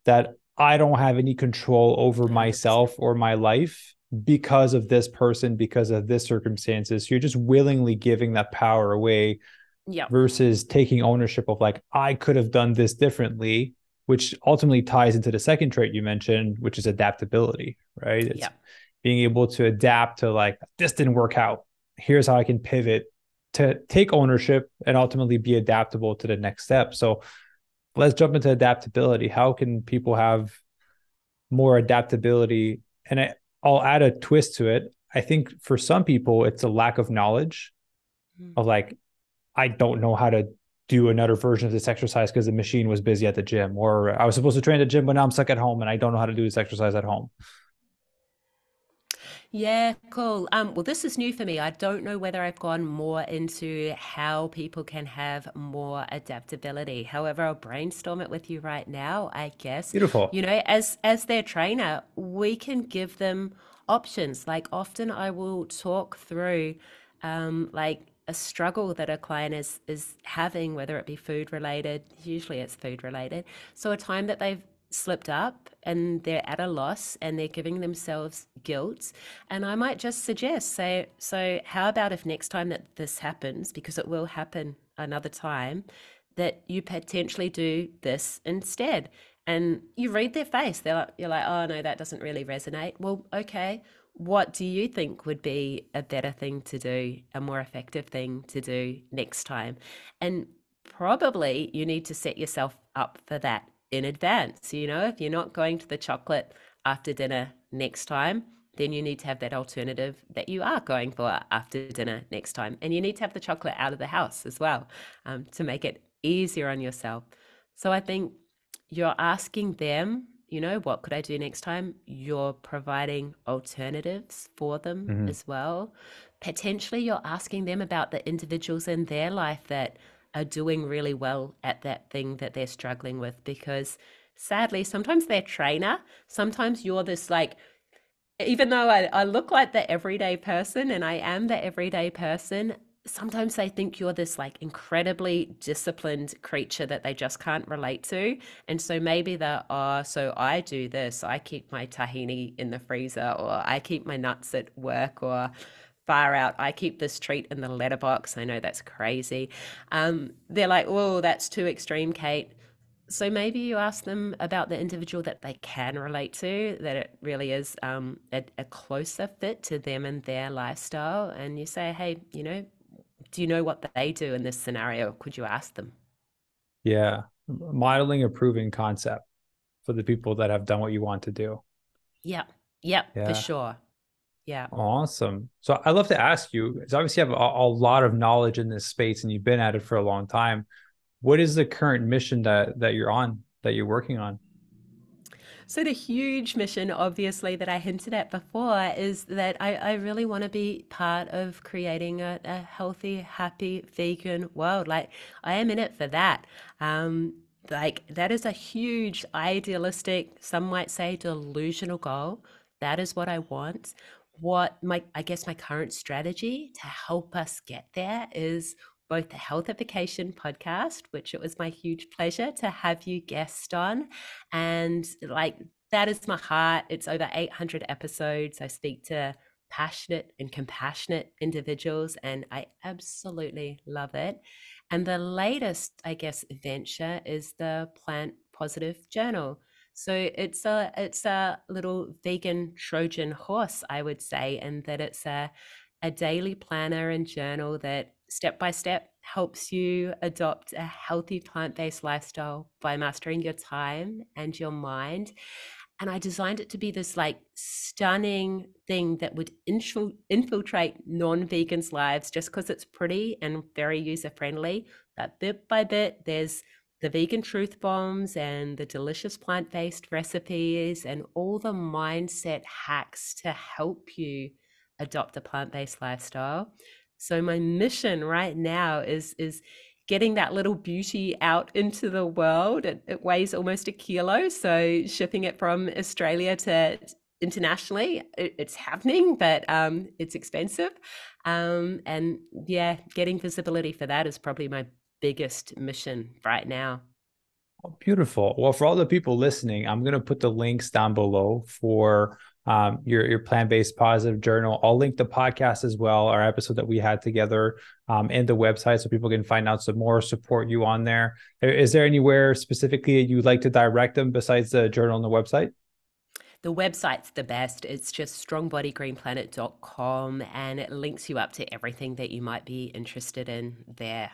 that 0.05 0.35
I 0.57 0.77
don't 0.79 0.99
have 0.99 1.19
any 1.19 1.35
control 1.35 1.97
over 1.99 2.29
myself 2.29 2.95
or 2.99 3.15
my 3.15 3.35
life 3.35 3.95
because 4.25 4.75
of 4.75 4.89
this 4.89 5.07
person, 5.07 5.57
because 5.57 5.91
of 5.91 6.07
this 6.07 6.25
circumstances. 6.25 7.11
You're 7.11 7.21
just 7.21 7.37
willingly 7.37 7.95
giving 7.95 8.33
that 8.33 8.53
power 8.53 8.93
away 8.93 9.41
Yep. 9.87 10.11
versus 10.11 10.65
taking 10.65 11.03
ownership 11.03 11.45
of 11.49 11.61
like, 11.61 11.83
I 11.93 12.15
could 12.15 12.37
have 12.37 12.51
done 12.51 12.73
this 12.73 12.95
differently, 12.95 13.75
which 14.07 14.35
ultimately 14.47 14.83
ties 14.83 15.15
into 15.15 15.31
the 15.31 15.39
second 15.39 15.71
trait 15.71 15.95
you 15.95 16.03
mentioned, 16.03 16.57
which 16.61 16.79
is 16.79 16.87
adaptability, 16.87 17.77
right? 18.03 18.27
It's 18.27 18.41
Yep. 18.41 18.55
being 19.03 19.21
able 19.21 19.47
to 19.49 19.67
adapt 19.67 20.21
to 20.21 20.33
like, 20.33 20.59
this 20.79 20.93
didn't 20.93 21.15
work 21.15 21.37
out. 21.39 21.65
Here's 21.99 22.27
how 22.27 22.37
I 22.37 22.45
can 22.45 22.59
pivot 22.59 23.05
to 23.55 23.81
take 23.89 24.13
ownership 24.13 24.71
and 24.87 24.97
ultimately 24.97 25.37
be 25.37 25.57
adaptable 25.57 26.15
to 26.17 26.27
the 26.27 26.37
next 26.37 26.65
step. 26.65 26.95
So 26.95 27.23
let's 27.97 28.15
jump 28.15 28.35
into 28.35 28.51
adaptability. 28.51 29.29
How 29.29 29.53
can 29.53 29.83
people 29.83 30.15
have 30.15 30.53
more 31.51 31.77
adaptability? 31.77 32.81
And 33.05 33.21
I, 33.21 33.35
I'll 33.63 33.83
add 33.83 34.03
a 34.03 34.11
twist 34.11 34.57
to 34.57 34.69
it. 34.69 34.95
I 35.13 35.21
think 35.21 35.63
for 35.63 35.77
some 35.77 36.05
people, 36.05 36.45
it's 36.45 36.63
a 36.63 36.69
lack 36.69 36.99
of 36.99 37.11
knowledge 37.11 37.73
Mm. 38.41 38.53
of 38.57 38.67
like, 38.67 38.97
I 39.57 39.69
don't 39.69 40.01
know 40.01 40.15
how 40.15 40.31
to 40.31 40.49
do 40.89 41.09
another 41.09 41.35
version 41.35 41.67
of 41.67 41.73
this 41.73 41.89
exercise 41.89 42.31
because 42.31 42.47
the 42.47 42.53
machine 42.53 42.89
was 42.89 43.01
busy 43.01 43.27
at 43.27 43.35
the 43.35 43.43
gym, 43.43 43.77
or 43.77 44.21
I 44.21 44.25
was 44.25 44.35
supposed 44.35 44.55
to 44.55 44.61
train 44.61 44.81
at 44.81 44.85
the 44.85 44.91
gym, 44.91 45.07
but 45.07 45.15
now 45.15 45.25
I'm 45.25 45.31
stuck 45.31 45.51
at 45.51 45.59
home 45.59 45.81
and 45.81 45.91
I 45.91 45.97
don't 45.97 46.13
know 46.13 46.19
how 46.19 46.27
to 46.27 46.35
do 46.35 46.45
this 46.45 46.57
exercise 46.57 46.95
at 46.95 47.05
home. 47.05 47.31
Yeah, 49.51 49.95
cool. 50.11 50.47
Um, 50.53 50.75
well, 50.75 50.83
this 50.83 51.07
is 51.07 51.17
new 51.17 51.33
for 51.33 51.47
me. 51.47 51.59
I 51.59 51.71
don't 51.71 52.05
know 52.05 52.19
whether 52.19 52.43
I've 52.43 52.59
gone 52.59 52.85
more 52.85 53.23
into 53.23 53.95
how 53.97 54.49
people 54.49 54.85
can 54.85 55.07
have 55.07 55.49
more 55.55 56.05
adaptability. 56.13 57.05
However, 57.05 57.43
I'll 57.45 57.55
brainstorm 57.55 58.21
it 58.21 58.29
with 58.29 58.51
you 58.51 58.61
right 58.61 58.87
now, 58.87 59.31
I 59.33 59.53
guess. 59.57 59.91
Beautiful. 59.93 60.29
You 60.33 60.43
know, 60.43 60.63
as 60.67 60.99
as 61.03 61.25
their 61.25 61.43
trainer, 61.43 62.03
we 62.15 62.57
can 62.57 62.83
give 62.83 63.17
them 63.17 63.55
options. 63.89 64.47
Like 64.47 64.69
often 64.71 65.11
I 65.11 65.31
will 65.31 65.65
talk 65.65 66.19
through 66.19 66.75
um 67.23 67.71
like 67.73 68.03
a 68.29 68.35
struggle 68.35 68.93
that 68.93 69.09
a 69.09 69.17
client 69.17 69.55
is 69.55 69.81
is 69.87 70.19
having, 70.25 70.75
whether 70.75 70.99
it 70.99 71.07
be 71.07 71.17
food 71.17 71.55
related, 71.55 72.03
usually 72.23 72.59
it's 72.61 72.75
food 72.75 73.03
related. 73.03 73.47
So 73.75 73.93
a 73.93 73.97
time 73.97 74.27
that 74.27 74.41
they've 74.41 74.63
slipped 74.91 75.29
up 75.29 75.71
and 75.83 76.23
they're 76.23 76.49
at 76.49 76.61
a 76.61 76.67
loss 76.67 77.17
and 77.21 77.39
they're 77.39 77.49
giving 77.49 77.81
themselves 77.81 78.47
guilt. 78.63 79.13
And 79.51 79.65
I 79.65 79.75
might 79.75 79.99
just 79.99 80.25
suggest, 80.25 80.73
say, 80.73 81.07
so 81.19 81.61
how 81.65 81.89
about 81.89 82.13
if 82.13 82.27
next 82.27 82.49
time 82.49 82.69
that 82.71 82.97
this 82.97 83.19
happens, 83.19 83.73
because 83.73 83.99
it 83.99 84.09
will 84.09 84.27
happen 84.27 84.77
another 84.97 85.29
time, 85.29 85.85
that 86.37 86.63
you 86.69 86.83
potentially 86.83 87.49
do 87.49 87.89
this 88.03 88.41
instead? 88.45 89.11
And 89.47 89.81
you 89.97 90.11
read 90.11 90.35
their 90.35 90.45
face. 90.45 90.81
They're 90.81 90.95
like, 90.95 91.11
you're 91.17 91.29
like, 91.29 91.47
oh 91.47 91.67
no, 91.67 91.81
that 91.81 91.99
doesn't 91.99 92.23
really 92.23 92.45
resonate. 92.45 92.95
Well, 92.99 93.27
okay. 93.33 93.83
What 94.13 94.53
do 94.53 94.65
you 94.65 94.89
think 94.89 95.27
would 95.27 95.43
be 95.43 95.87
a 95.95 96.03
better 96.03 96.33
thing 96.33 96.61
to 96.63 96.79
do, 96.79 97.19
a 97.35 97.41
more 97.41 97.61
effective 97.61 98.07
thing 98.07 98.45
to 98.49 98.61
do 98.61 98.99
next 99.13 99.45
time? 99.45 99.77
And 100.21 100.49
probably 100.85 101.71
you 101.73 101.87
need 101.87 102.05
to 102.07 102.15
set 102.15 102.37
yourself 102.37 102.77
up 102.97 103.19
for 103.27 103.39
that 103.39 103.69
in 103.91 104.05
advance. 104.05 104.73
You 104.73 104.87
know, 104.87 105.07
if 105.07 105.21
you're 105.21 105.31
not 105.31 105.53
going 105.53 105.79
to 105.79 105.89
the 105.89 105.99
chocolate 105.99 106.55
after 106.85 107.13
dinner 107.13 107.53
next 107.73 108.07
time, 108.07 108.45
then 108.77 108.93
you 108.93 109.03
need 109.03 109.19
to 109.19 109.27
have 109.27 109.41
that 109.41 109.53
alternative 109.53 110.23
that 110.35 110.49
you 110.49 110.63
are 110.63 110.81
going 110.81 111.11
for 111.11 111.41
after 111.51 111.89
dinner 111.89 112.23
next 112.31 112.53
time. 112.53 112.77
And 112.81 112.95
you 112.95 113.01
need 113.01 113.17
to 113.17 113.23
have 113.23 113.35
the 113.35 113.41
chocolate 113.41 113.75
out 113.77 113.93
of 113.93 113.99
the 113.99 114.07
house 114.07 114.47
as 114.47 114.61
well 114.61 114.89
um, 115.27 115.47
to 115.53 115.65
make 115.65 115.85
it 115.85 116.03
easier 116.23 116.69
on 116.69 116.81
yourself. 116.81 117.25
So 117.75 117.93
I 117.93 118.01
think 118.01 118.33
you're 118.89 119.15
asking 119.19 119.75
them, 119.75 120.29
you 120.49 120.61
know, 120.61 120.79
what 120.81 121.03
could 121.03 121.13
I 121.13 121.21
do 121.21 121.39
next 121.39 121.61
time? 121.63 121.95
You're 122.07 122.53
providing 122.53 123.35
alternatives 123.47 124.49
for 124.57 124.79
them 124.79 125.07
Mhm. 125.09 125.29
as 125.29 125.47
well. 125.47 125.93
Potentially, 126.41 127.01
you're 127.01 127.21
asking 127.25 127.65
them 127.65 127.81
about 127.83 128.11
the 128.13 128.27
individuals 128.29 128.87
in 128.89 129.07
their 129.07 129.31
life 129.31 129.65
that 129.69 129.99
are 130.35 130.45
doing 130.45 130.85
really 130.85 131.15
well 131.15 131.55
at 131.65 131.83
that 131.83 132.11
thing 132.11 132.37
that 132.37 132.55
they're 132.55 132.67
struggling 132.67 133.19
with 133.19 133.43
because 133.45 133.99
sadly, 134.37 134.85
sometimes 134.85 135.27
they're 135.27 135.43
trainer, 135.43 135.99
sometimes 136.27 136.85
you're 136.85 137.03
this 137.03 137.31
like 137.31 137.57
even 138.41 138.69
though 138.69 138.89
I, 138.89 139.09
I 139.13 139.25
look 139.25 139.51
like 139.51 139.73
the 139.73 139.91
everyday 139.91 140.37
person 140.37 140.93
and 140.93 141.05
I 141.05 141.15
am 141.15 141.49
the 141.49 141.65
everyday 141.65 142.09
person, 142.11 142.77
sometimes 143.05 143.57
they 143.57 143.69
think 143.69 143.99
you're 143.99 144.13
this 144.13 144.39
like 144.39 144.59
incredibly 144.61 145.57
disciplined 145.61 146.35
creature 146.43 146.87
that 146.87 147.03
they 147.03 147.15
just 147.15 147.41
can't 147.41 147.67
relate 147.67 148.03
to. 148.05 148.39
And 148.69 148.81
so 148.81 149.01
maybe 149.01 149.37
they're, 149.37 149.65
oh, 149.71 150.03
so 150.03 150.33
I 150.37 150.61
do 150.61 150.89
this. 150.89 151.25
I 151.25 151.39
keep 151.39 151.73
my 151.73 151.87
tahini 151.87 152.55
in 152.59 152.71
the 152.71 152.79
freezer, 152.79 153.35
or 153.39 153.63
I 153.65 153.81
keep 153.81 154.07
my 154.07 154.17
nuts 154.17 154.55
at 154.55 154.69
work, 154.79 155.23
or 155.23 155.51
far 156.09 156.35
out, 156.35 156.57
I 156.59 156.73
keep 156.73 156.99
this 156.99 157.21
treat 157.21 157.47
in 157.53 157.61
the 157.61 157.69
letterbox. 157.69 158.37
I 158.37 158.45
know 158.45 158.59
that's 158.59 158.83
crazy. 158.83 159.51
Um, 159.93 160.33
they're 160.49 160.67
like, 160.67 160.87
oh, 160.89 161.21
that's 161.21 161.49
too 161.49 161.67
extreme, 161.69 162.13
Kate. 162.13 162.51
So 163.09 163.31
maybe 163.31 163.61
you 163.61 163.77
ask 163.77 164.05
them 164.05 164.35
about 164.41 164.69
the 164.69 164.79
individual 164.79 165.23
that 165.23 165.43
they 165.43 165.55
can 165.63 165.99
relate 165.99 166.33
to, 166.45 166.77
that 166.81 166.97
it 166.97 167.11
really 167.23 167.53
is 167.53 167.77
um, 167.83 168.19
a, 168.33 168.43
a 168.59 168.65
closer 168.65 169.29
fit 169.39 169.63
to 169.65 169.79
them 169.79 170.05
and 170.05 170.23
their 170.25 170.51
lifestyle. 170.51 171.31
And 171.31 171.59
you 171.59 171.67
say, 171.67 171.93
hey, 171.93 172.19
you 172.33 172.43
know, 172.43 172.65
do 173.31 173.41
you 173.43 173.47
know 173.47 173.63
what 173.63 173.89
they 173.95 174.13
do 174.13 174.35
in 174.35 174.43
this 174.43 174.59
scenario? 174.59 175.13
Could 175.13 175.37
you 175.37 175.45
ask 175.45 175.75
them? 175.75 175.93
Yeah. 176.85 177.23
Modeling 177.47 178.25
a 178.25 178.29
proven 178.29 178.71
concept 178.71 179.25
for 179.85 179.93
the 179.93 180.03
people 180.03 180.35
that 180.37 180.51
have 180.51 180.65
done 180.65 180.81
what 180.81 180.93
you 180.93 181.03
want 181.03 181.23
to 181.25 181.31
do. 181.31 181.63
Yeah. 182.25 182.45
Yeah, 182.83 183.03
for 183.15 183.35
sure. 183.35 183.77
Yeah. 184.49 184.67
Awesome. 184.73 185.51
So 185.61 185.79
I'd 185.85 185.91
love 185.91 186.09
to 186.09 186.19
ask 186.19 186.55
you, 186.55 186.73
because 186.73 186.95
obviously 186.95 187.23
you 187.23 187.29
have 187.29 187.39
a, 187.39 187.43
a 187.43 187.69
lot 187.69 188.03
of 188.03 188.15
knowledge 188.15 188.59
in 188.59 188.71
this 188.71 188.87
space 188.87 189.23
and 189.23 189.31
you've 189.31 189.45
been 189.45 189.61
at 189.61 189.75
it 189.75 189.83
for 189.83 189.99
a 189.99 190.03
long 190.03 190.27
time. 190.27 190.65
What 191.21 191.39
is 191.39 191.55
the 191.55 191.67
current 191.67 192.07
mission 192.07 192.41
that 192.45 192.79
that 192.81 192.95
you're 192.95 193.11
on, 193.11 193.43
that 193.63 193.75
you're 193.75 193.85
working 193.85 194.17
on? 194.17 194.39
So 195.67 195.85
the 195.85 195.93
huge 195.93 196.57
mission, 196.57 196.91
obviously, 196.91 197.57
that 197.57 197.69
I 197.69 197.77
hinted 197.77 198.15
at 198.15 198.31
before 198.31 198.95
is 198.97 199.25
that 199.25 199.59
I, 199.61 199.75
I 199.75 199.93
really 199.97 200.25
want 200.25 200.45
to 200.45 200.49
be 200.49 200.87
part 200.89 201.29
of 201.29 201.63
creating 201.63 202.23
a, 202.23 202.41
a 202.43 202.57
healthy, 202.57 203.17
happy, 203.17 203.85
vegan 203.95 204.49
world. 204.55 204.89
Like 204.89 205.11
I 205.45 205.57
am 205.57 205.71
in 205.71 205.79
it 205.79 205.95
for 205.95 206.07
that. 206.07 206.47
Um, 206.81 207.35
like 207.69 208.03
that 208.09 208.33
is 208.33 208.47
a 208.47 208.51
huge 208.51 209.27
idealistic, 209.35 210.39
some 210.41 210.65
might 210.65 210.91
say 210.91 211.17
delusional 211.17 211.99
goal. 211.99 212.43
That 212.81 213.01
is 213.01 213.17
what 213.17 213.29
I 213.29 213.41
want. 213.41 213.93
What 214.41 214.83
my, 214.83 215.03
I 215.15 215.23
guess 215.23 215.47
my 215.47 215.55
current 215.55 215.93
strategy 215.93 216.73
to 216.81 216.87
help 216.87 217.35
us 217.35 217.61
get 217.61 217.87
there 217.95 218.29
is 218.33 218.77
both 219.09 219.31
the 219.31 219.37
Healthification 219.37 220.35
podcast, 220.35 221.03
which 221.11 221.35
it 221.35 221.41
was 221.41 221.59
my 221.59 221.71
huge 221.71 222.09
pleasure 222.15 222.53
to 222.59 222.71
have 222.71 223.05
you 223.05 223.21
guest 223.21 223.73
on. 223.75 224.09
And 224.53 225.07
like 225.23 225.57
that 225.91 226.09
is 226.09 226.29
my 226.29 226.37
heart. 226.37 226.85
It's 226.89 227.09
over 227.09 227.29
800 227.33 227.85
episodes. 227.89 228.61
I 228.61 228.67
speak 228.67 229.05
to 229.07 229.35
passionate 229.71 230.33
and 230.39 230.51
compassionate 230.51 231.33
individuals, 231.41 232.17
and 232.23 232.47
I 232.51 232.67
absolutely 232.85 233.81
love 233.87 234.15
it. 234.15 234.41
And 234.91 235.07
the 235.07 235.19
latest, 235.19 235.93
I 236.05 236.15
guess, 236.15 236.45
venture 236.63 237.21
is 237.25 237.55
the 237.59 237.89
Plant 238.05 238.35
Positive 238.53 238.97
Journal. 239.11 239.61
So 239.99 240.15
it's 240.15 240.65
a 240.65 240.93
it's 240.97 241.25
a 241.25 241.61
little 241.69 242.15
vegan 242.23 242.75
Trojan 242.77 243.33
horse, 243.33 243.83
I 243.91 244.01
would 244.01 244.23
say, 244.23 244.59
and 244.59 244.85
that 244.85 245.01
it's 245.01 245.27
a 245.27 245.51
a 246.03 246.11
daily 246.13 246.55
planner 246.55 247.11
and 247.11 247.27
journal 247.27 247.79
that 247.79 248.15
step 248.31 248.61
by 248.61 248.71
step 248.71 249.09
helps 249.23 249.73
you 249.73 250.15
adopt 250.23 250.73
a 250.73 250.83
healthy 250.83 251.41
plant-based 251.41 252.05
lifestyle 252.05 252.71
by 252.81 252.97
mastering 252.97 253.43
your 253.43 253.55
time 253.55 254.23
and 254.37 254.59
your 254.59 254.71
mind 254.71 255.33
and 256.01 256.09
I 256.09 256.19
designed 256.19 256.61
it 256.61 256.71
to 256.71 256.79
be 256.79 256.91
this 256.91 257.17
like 257.17 257.41
stunning 257.55 258.67
thing 258.87 259.17
that 259.17 259.35
would 259.35 259.51
infil- 259.69 260.17
infiltrate 260.31 260.95
non-vegans' 261.07 261.93
lives 261.93 262.31
just 262.31 262.49
because 262.49 262.71
it's 262.71 262.85
pretty 262.85 263.37
and 263.43 263.65
very 263.75 263.99
user-friendly. 263.99 264.87
But 265.17 265.41
bit 265.41 265.67
by 265.67 265.83
bit, 265.83 266.25
there's 266.25 266.63
the 267.01 267.09
vegan 267.09 267.43
truth 267.43 267.81
bombs 267.81 268.37
and 268.37 268.77
the 268.77 268.87
delicious 268.87 269.37
plant-based 269.37 270.09
recipes 270.11 271.07
and 271.07 271.25
all 271.35 271.59
the 271.59 271.73
mindset 271.73 272.63
hacks 272.65 273.35
to 273.43 273.53
help 273.53 274.17
you 274.17 274.51
adopt 274.99 275.37
a 275.37 275.41
plant-based 275.41 276.03
lifestyle. 276.03 276.73
So 277.17 277.41
my 277.43 277.59
mission 277.59 278.25
right 278.25 278.57
now 278.57 279.01
is 279.01 279.35
is 279.39 279.63
getting 280.09 280.35
that 280.35 280.55
little 280.55 280.75
beauty 280.75 281.37
out 281.41 281.71
into 281.75 282.09
the 282.09 282.27
world. 282.27 282.87
It, 282.87 283.03
it 283.07 283.23
weighs 283.23 283.53
almost 283.55 283.89
a 283.89 283.93
kilo, 283.93 284.49
so 284.49 285.03
shipping 285.07 285.45
it 285.45 285.59
from 285.59 285.91
Australia 285.97 286.57
to 286.57 286.99
internationally. 287.41 288.23
It, 288.37 288.55
it's 288.59 288.75
happening, 288.75 289.37
but 289.37 289.69
um, 289.69 290.09
it's 290.19 290.35
expensive. 290.35 290.93
Um, 291.45 292.01
and 292.07 292.39
yeah, 292.67 292.97
getting 293.15 293.39
visibility 293.39 293.93
for 293.93 294.07
that 294.07 294.27
is 294.27 294.39
probably 294.39 294.69
my 294.69 294.87
biggest 295.21 295.77
mission 295.77 296.35
right 296.45 296.67
now. 296.67 297.03
Oh, 297.85 297.97
beautiful. 298.01 298.55
Well, 298.59 298.73
for 298.73 298.87
all 298.87 298.97
the 298.97 299.07
people 299.07 299.37
listening, 299.37 299.87
I'm 299.87 300.03
going 300.03 300.15
to 300.15 300.21
put 300.21 300.41
the 300.41 300.51
links 300.51 300.91
down 300.91 301.15
below 301.15 301.65
for 301.69 302.37
um, 302.67 302.99
your 303.05 303.25
your 303.27 303.39
plant 303.39 303.71
based 303.71 303.97
positive 303.97 304.41
journal. 304.41 304.81
I'll 304.83 304.99
link 304.99 305.17
the 305.17 305.25
podcast 305.25 305.85
as 305.85 305.97
well, 305.97 306.27
our 306.27 306.43
episode 306.43 306.75
that 306.77 306.87
we 306.89 306.99
had 306.99 307.23
together, 307.23 307.79
um, 308.09 308.29
and 308.31 308.49
the 308.49 308.57
website 308.57 309.01
so 309.01 309.09
people 309.09 309.31
can 309.31 309.45
find 309.45 309.69
out 309.69 309.83
some 309.83 309.97
more, 309.97 310.21
support 310.21 310.69
you 310.69 310.85
on 310.85 311.05
there. 311.05 311.37
Is 311.63 311.93
there 311.93 312.05
anywhere 312.05 312.55
specifically 312.55 313.25
you'd 313.25 313.45
like 313.45 313.63
to 313.63 313.71
direct 313.71 314.17
them 314.17 314.33
besides 314.33 314.71
the 314.71 314.89
journal 314.89 315.17
and 315.17 315.25
the 315.25 315.31
website? 315.31 315.71
The 316.63 316.75
website's 316.75 317.31
the 317.31 317.45
best. 317.45 317.85
It's 317.85 318.11
just 318.11 318.45
strongbodygreenplanet.com 318.47 320.43
and 320.53 320.81
it 320.81 320.91
links 320.91 321.31
you 321.31 321.39
up 321.39 321.53
to 321.53 321.73
everything 321.73 322.17
that 322.17 322.31
you 322.31 322.43
might 322.43 322.65
be 322.65 322.87
interested 322.87 323.49
in 323.49 323.85
there. 323.87 324.33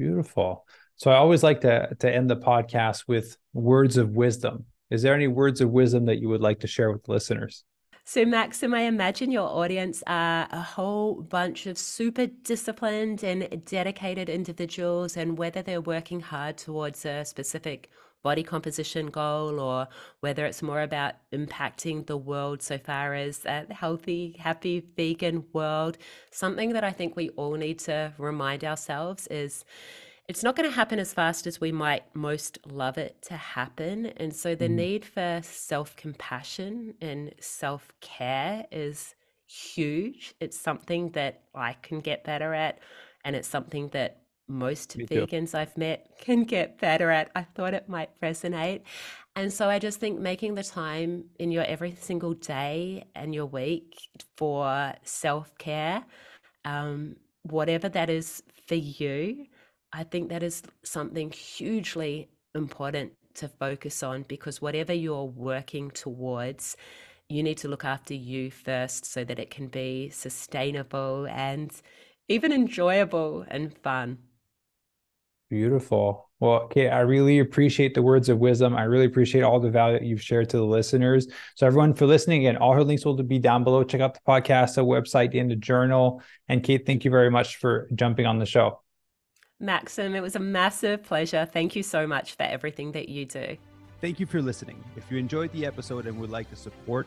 Beautiful. 0.00 0.64
So 0.96 1.10
I 1.10 1.16
always 1.16 1.42
like 1.42 1.60
to 1.60 1.94
to 1.98 2.10
end 2.10 2.30
the 2.30 2.36
podcast 2.36 3.04
with 3.06 3.36
words 3.52 3.98
of 3.98 4.12
wisdom. 4.12 4.64
Is 4.90 5.02
there 5.02 5.14
any 5.14 5.28
words 5.28 5.60
of 5.60 5.68
wisdom 5.68 6.06
that 6.06 6.20
you 6.20 6.30
would 6.30 6.40
like 6.40 6.60
to 6.60 6.66
share 6.66 6.90
with 6.90 7.06
listeners? 7.06 7.64
So, 8.06 8.24
Maxime, 8.24 8.72
I 8.72 8.84
imagine 8.84 9.30
your 9.30 9.46
audience 9.46 10.02
are 10.06 10.48
a 10.50 10.62
whole 10.62 11.20
bunch 11.20 11.66
of 11.66 11.76
super 11.76 12.28
disciplined 12.28 13.22
and 13.22 13.62
dedicated 13.66 14.30
individuals, 14.30 15.18
and 15.18 15.36
whether 15.36 15.60
they're 15.60 15.82
working 15.82 16.20
hard 16.20 16.56
towards 16.56 17.04
a 17.04 17.26
specific 17.26 17.90
body 18.22 18.42
composition 18.42 19.06
goal 19.06 19.58
or 19.58 19.88
whether 20.20 20.44
it's 20.46 20.62
more 20.62 20.82
about 20.82 21.14
impacting 21.32 22.06
the 22.06 22.16
world 22.16 22.62
so 22.62 22.78
far 22.78 23.14
as 23.14 23.44
a 23.44 23.66
healthy, 23.72 24.36
happy 24.38 24.84
vegan 24.96 25.44
world, 25.52 25.98
something 26.30 26.72
that 26.72 26.84
I 26.84 26.92
think 26.92 27.16
we 27.16 27.30
all 27.30 27.54
need 27.54 27.78
to 27.80 28.12
remind 28.18 28.64
ourselves 28.64 29.26
is 29.28 29.64
it's 30.28 30.44
not 30.44 30.54
going 30.54 30.68
to 30.68 30.76
happen 30.76 31.00
as 31.00 31.12
fast 31.12 31.48
as 31.48 31.60
we 31.60 31.72
might 31.72 32.04
most 32.14 32.58
love 32.64 32.98
it 32.98 33.20
to 33.22 33.34
happen. 33.34 34.06
And 34.16 34.32
so 34.32 34.54
the 34.54 34.68
mm. 34.68 34.74
need 34.74 35.04
for 35.04 35.40
self 35.42 35.96
compassion 35.96 36.94
and 37.00 37.34
self 37.40 37.92
care 38.00 38.64
is 38.70 39.16
huge. 39.48 40.34
It's 40.38 40.56
something 40.56 41.10
that 41.10 41.42
I 41.52 41.72
can 41.82 41.98
get 41.98 42.22
better 42.22 42.54
at. 42.54 42.78
And 43.24 43.34
it's 43.34 43.48
something 43.48 43.88
that 43.88 44.22
most 44.50 44.96
Me 44.96 45.06
vegans 45.06 45.52
too. 45.52 45.58
I've 45.58 45.76
met 45.76 46.10
can 46.18 46.44
get 46.44 46.78
better 46.78 47.10
at. 47.10 47.30
I 47.34 47.42
thought 47.42 47.74
it 47.74 47.88
might 47.88 48.10
resonate. 48.20 48.82
And 49.36 49.52
so 49.52 49.70
I 49.70 49.78
just 49.78 50.00
think 50.00 50.18
making 50.18 50.54
the 50.56 50.64
time 50.64 51.24
in 51.38 51.50
your 51.52 51.64
every 51.64 51.96
single 52.00 52.34
day 52.34 53.04
and 53.14 53.34
your 53.34 53.46
week 53.46 53.96
for 54.36 54.92
self 55.04 55.56
care, 55.58 56.04
um, 56.64 57.16
whatever 57.42 57.88
that 57.88 58.10
is 58.10 58.42
for 58.66 58.74
you, 58.74 59.46
I 59.92 60.04
think 60.04 60.28
that 60.28 60.42
is 60.42 60.62
something 60.82 61.30
hugely 61.30 62.28
important 62.54 63.12
to 63.34 63.48
focus 63.48 64.02
on 64.02 64.24
because 64.28 64.60
whatever 64.60 64.92
you're 64.92 65.24
working 65.24 65.90
towards, 65.90 66.76
you 67.28 67.42
need 67.42 67.58
to 67.58 67.68
look 67.68 67.84
after 67.84 68.14
you 68.14 68.50
first 68.50 69.04
so 69.04 69.24
that 69.24 69.38
it 69.38 69.50
can 69.50 69.68
be 69.68 70.10
sustainable 70.10 71.26
and 71.28 71.70
even 72.28 72.52
enjoyable 72.52 73.44
and 73.48 73.76
fun. 73.78 74.18
Beautiful. 75.50 76.30
Well, 76.38 76.68
Kate, 76.68 76.88
I 76.88 77.00
really 77.00 77.40
appreciate 77.40 77.92
the 77.92 78.02
words 78.02 78.28
of 78.28 78.38
wisdom. 78.38 78.76
I 78.76 78.84
really 78.84 79.04
appreciate 79.04 79.42
all 79.42 79.58
the 79.58 79.68
value 79.68 79.98
that 79.98 80.06
you've 80.06 80.22
shared 80.22 80.48
to 80.50 80.56
the 80.56 80.64
listeners. 80.64 81.26
So, 81.56 81.66
everyone, 81.66 81.92
for 81.92 82.06
listening 82.06 82.46
again, 82.46 82.56
all 82.56 82.72
her 82.72 82.84
links 82.84 83.04
will 83.04 83.20
be 83.22 83.40
down 83.40 83.64
below. 83.64 83.82
Check 83.82 84.00
out 84.00 84.14
the 84.14 84.20
podcast, 84.26 84.76
the 84.76 84.84
website, 84.84 85.38
and 85.38 85.50
the 85.50 85.56
journal. 85.56 86.22
And 86.48 86.62
Kate, 86.62 86.86
thank 86.86 87.04
you 87.04 87.10
very 87.10 87.30
much 87.30 87.56
for 87.56 87.88
jumping 87.96 88.26
on 88.26 88.38
the 88.38 88.46
show. 88.46 88.80
Maxime, 89.58 90.14
it 90.14 90.20
was 90.20 90.36
a 90.36 90.40
massive 90.40 91.02
pleasure. 91.02 91.44
Thank 91.44 91.74
you 91.74 91.82
so 91.82 92.06
much 92.06 92.36
for 92.36 92.44
everything 92.44 92.92
that 92.92 93.08
you 93.08 93.26
do. 93.26 93.56
Thank 94.00 94.18
you 94.18 94.24
for 94.24 94.40
listening. 94.40 94.82
If 94.96 95.10
you 95.10 95.18
enjoyed 95.18 95.52
the 95.52 95.66
episode 95.66 96.06
and 96.06 96.18
would 96.20 96.30
like 96.30 96.48
to 96.50 96.56
support, 96.56 97.06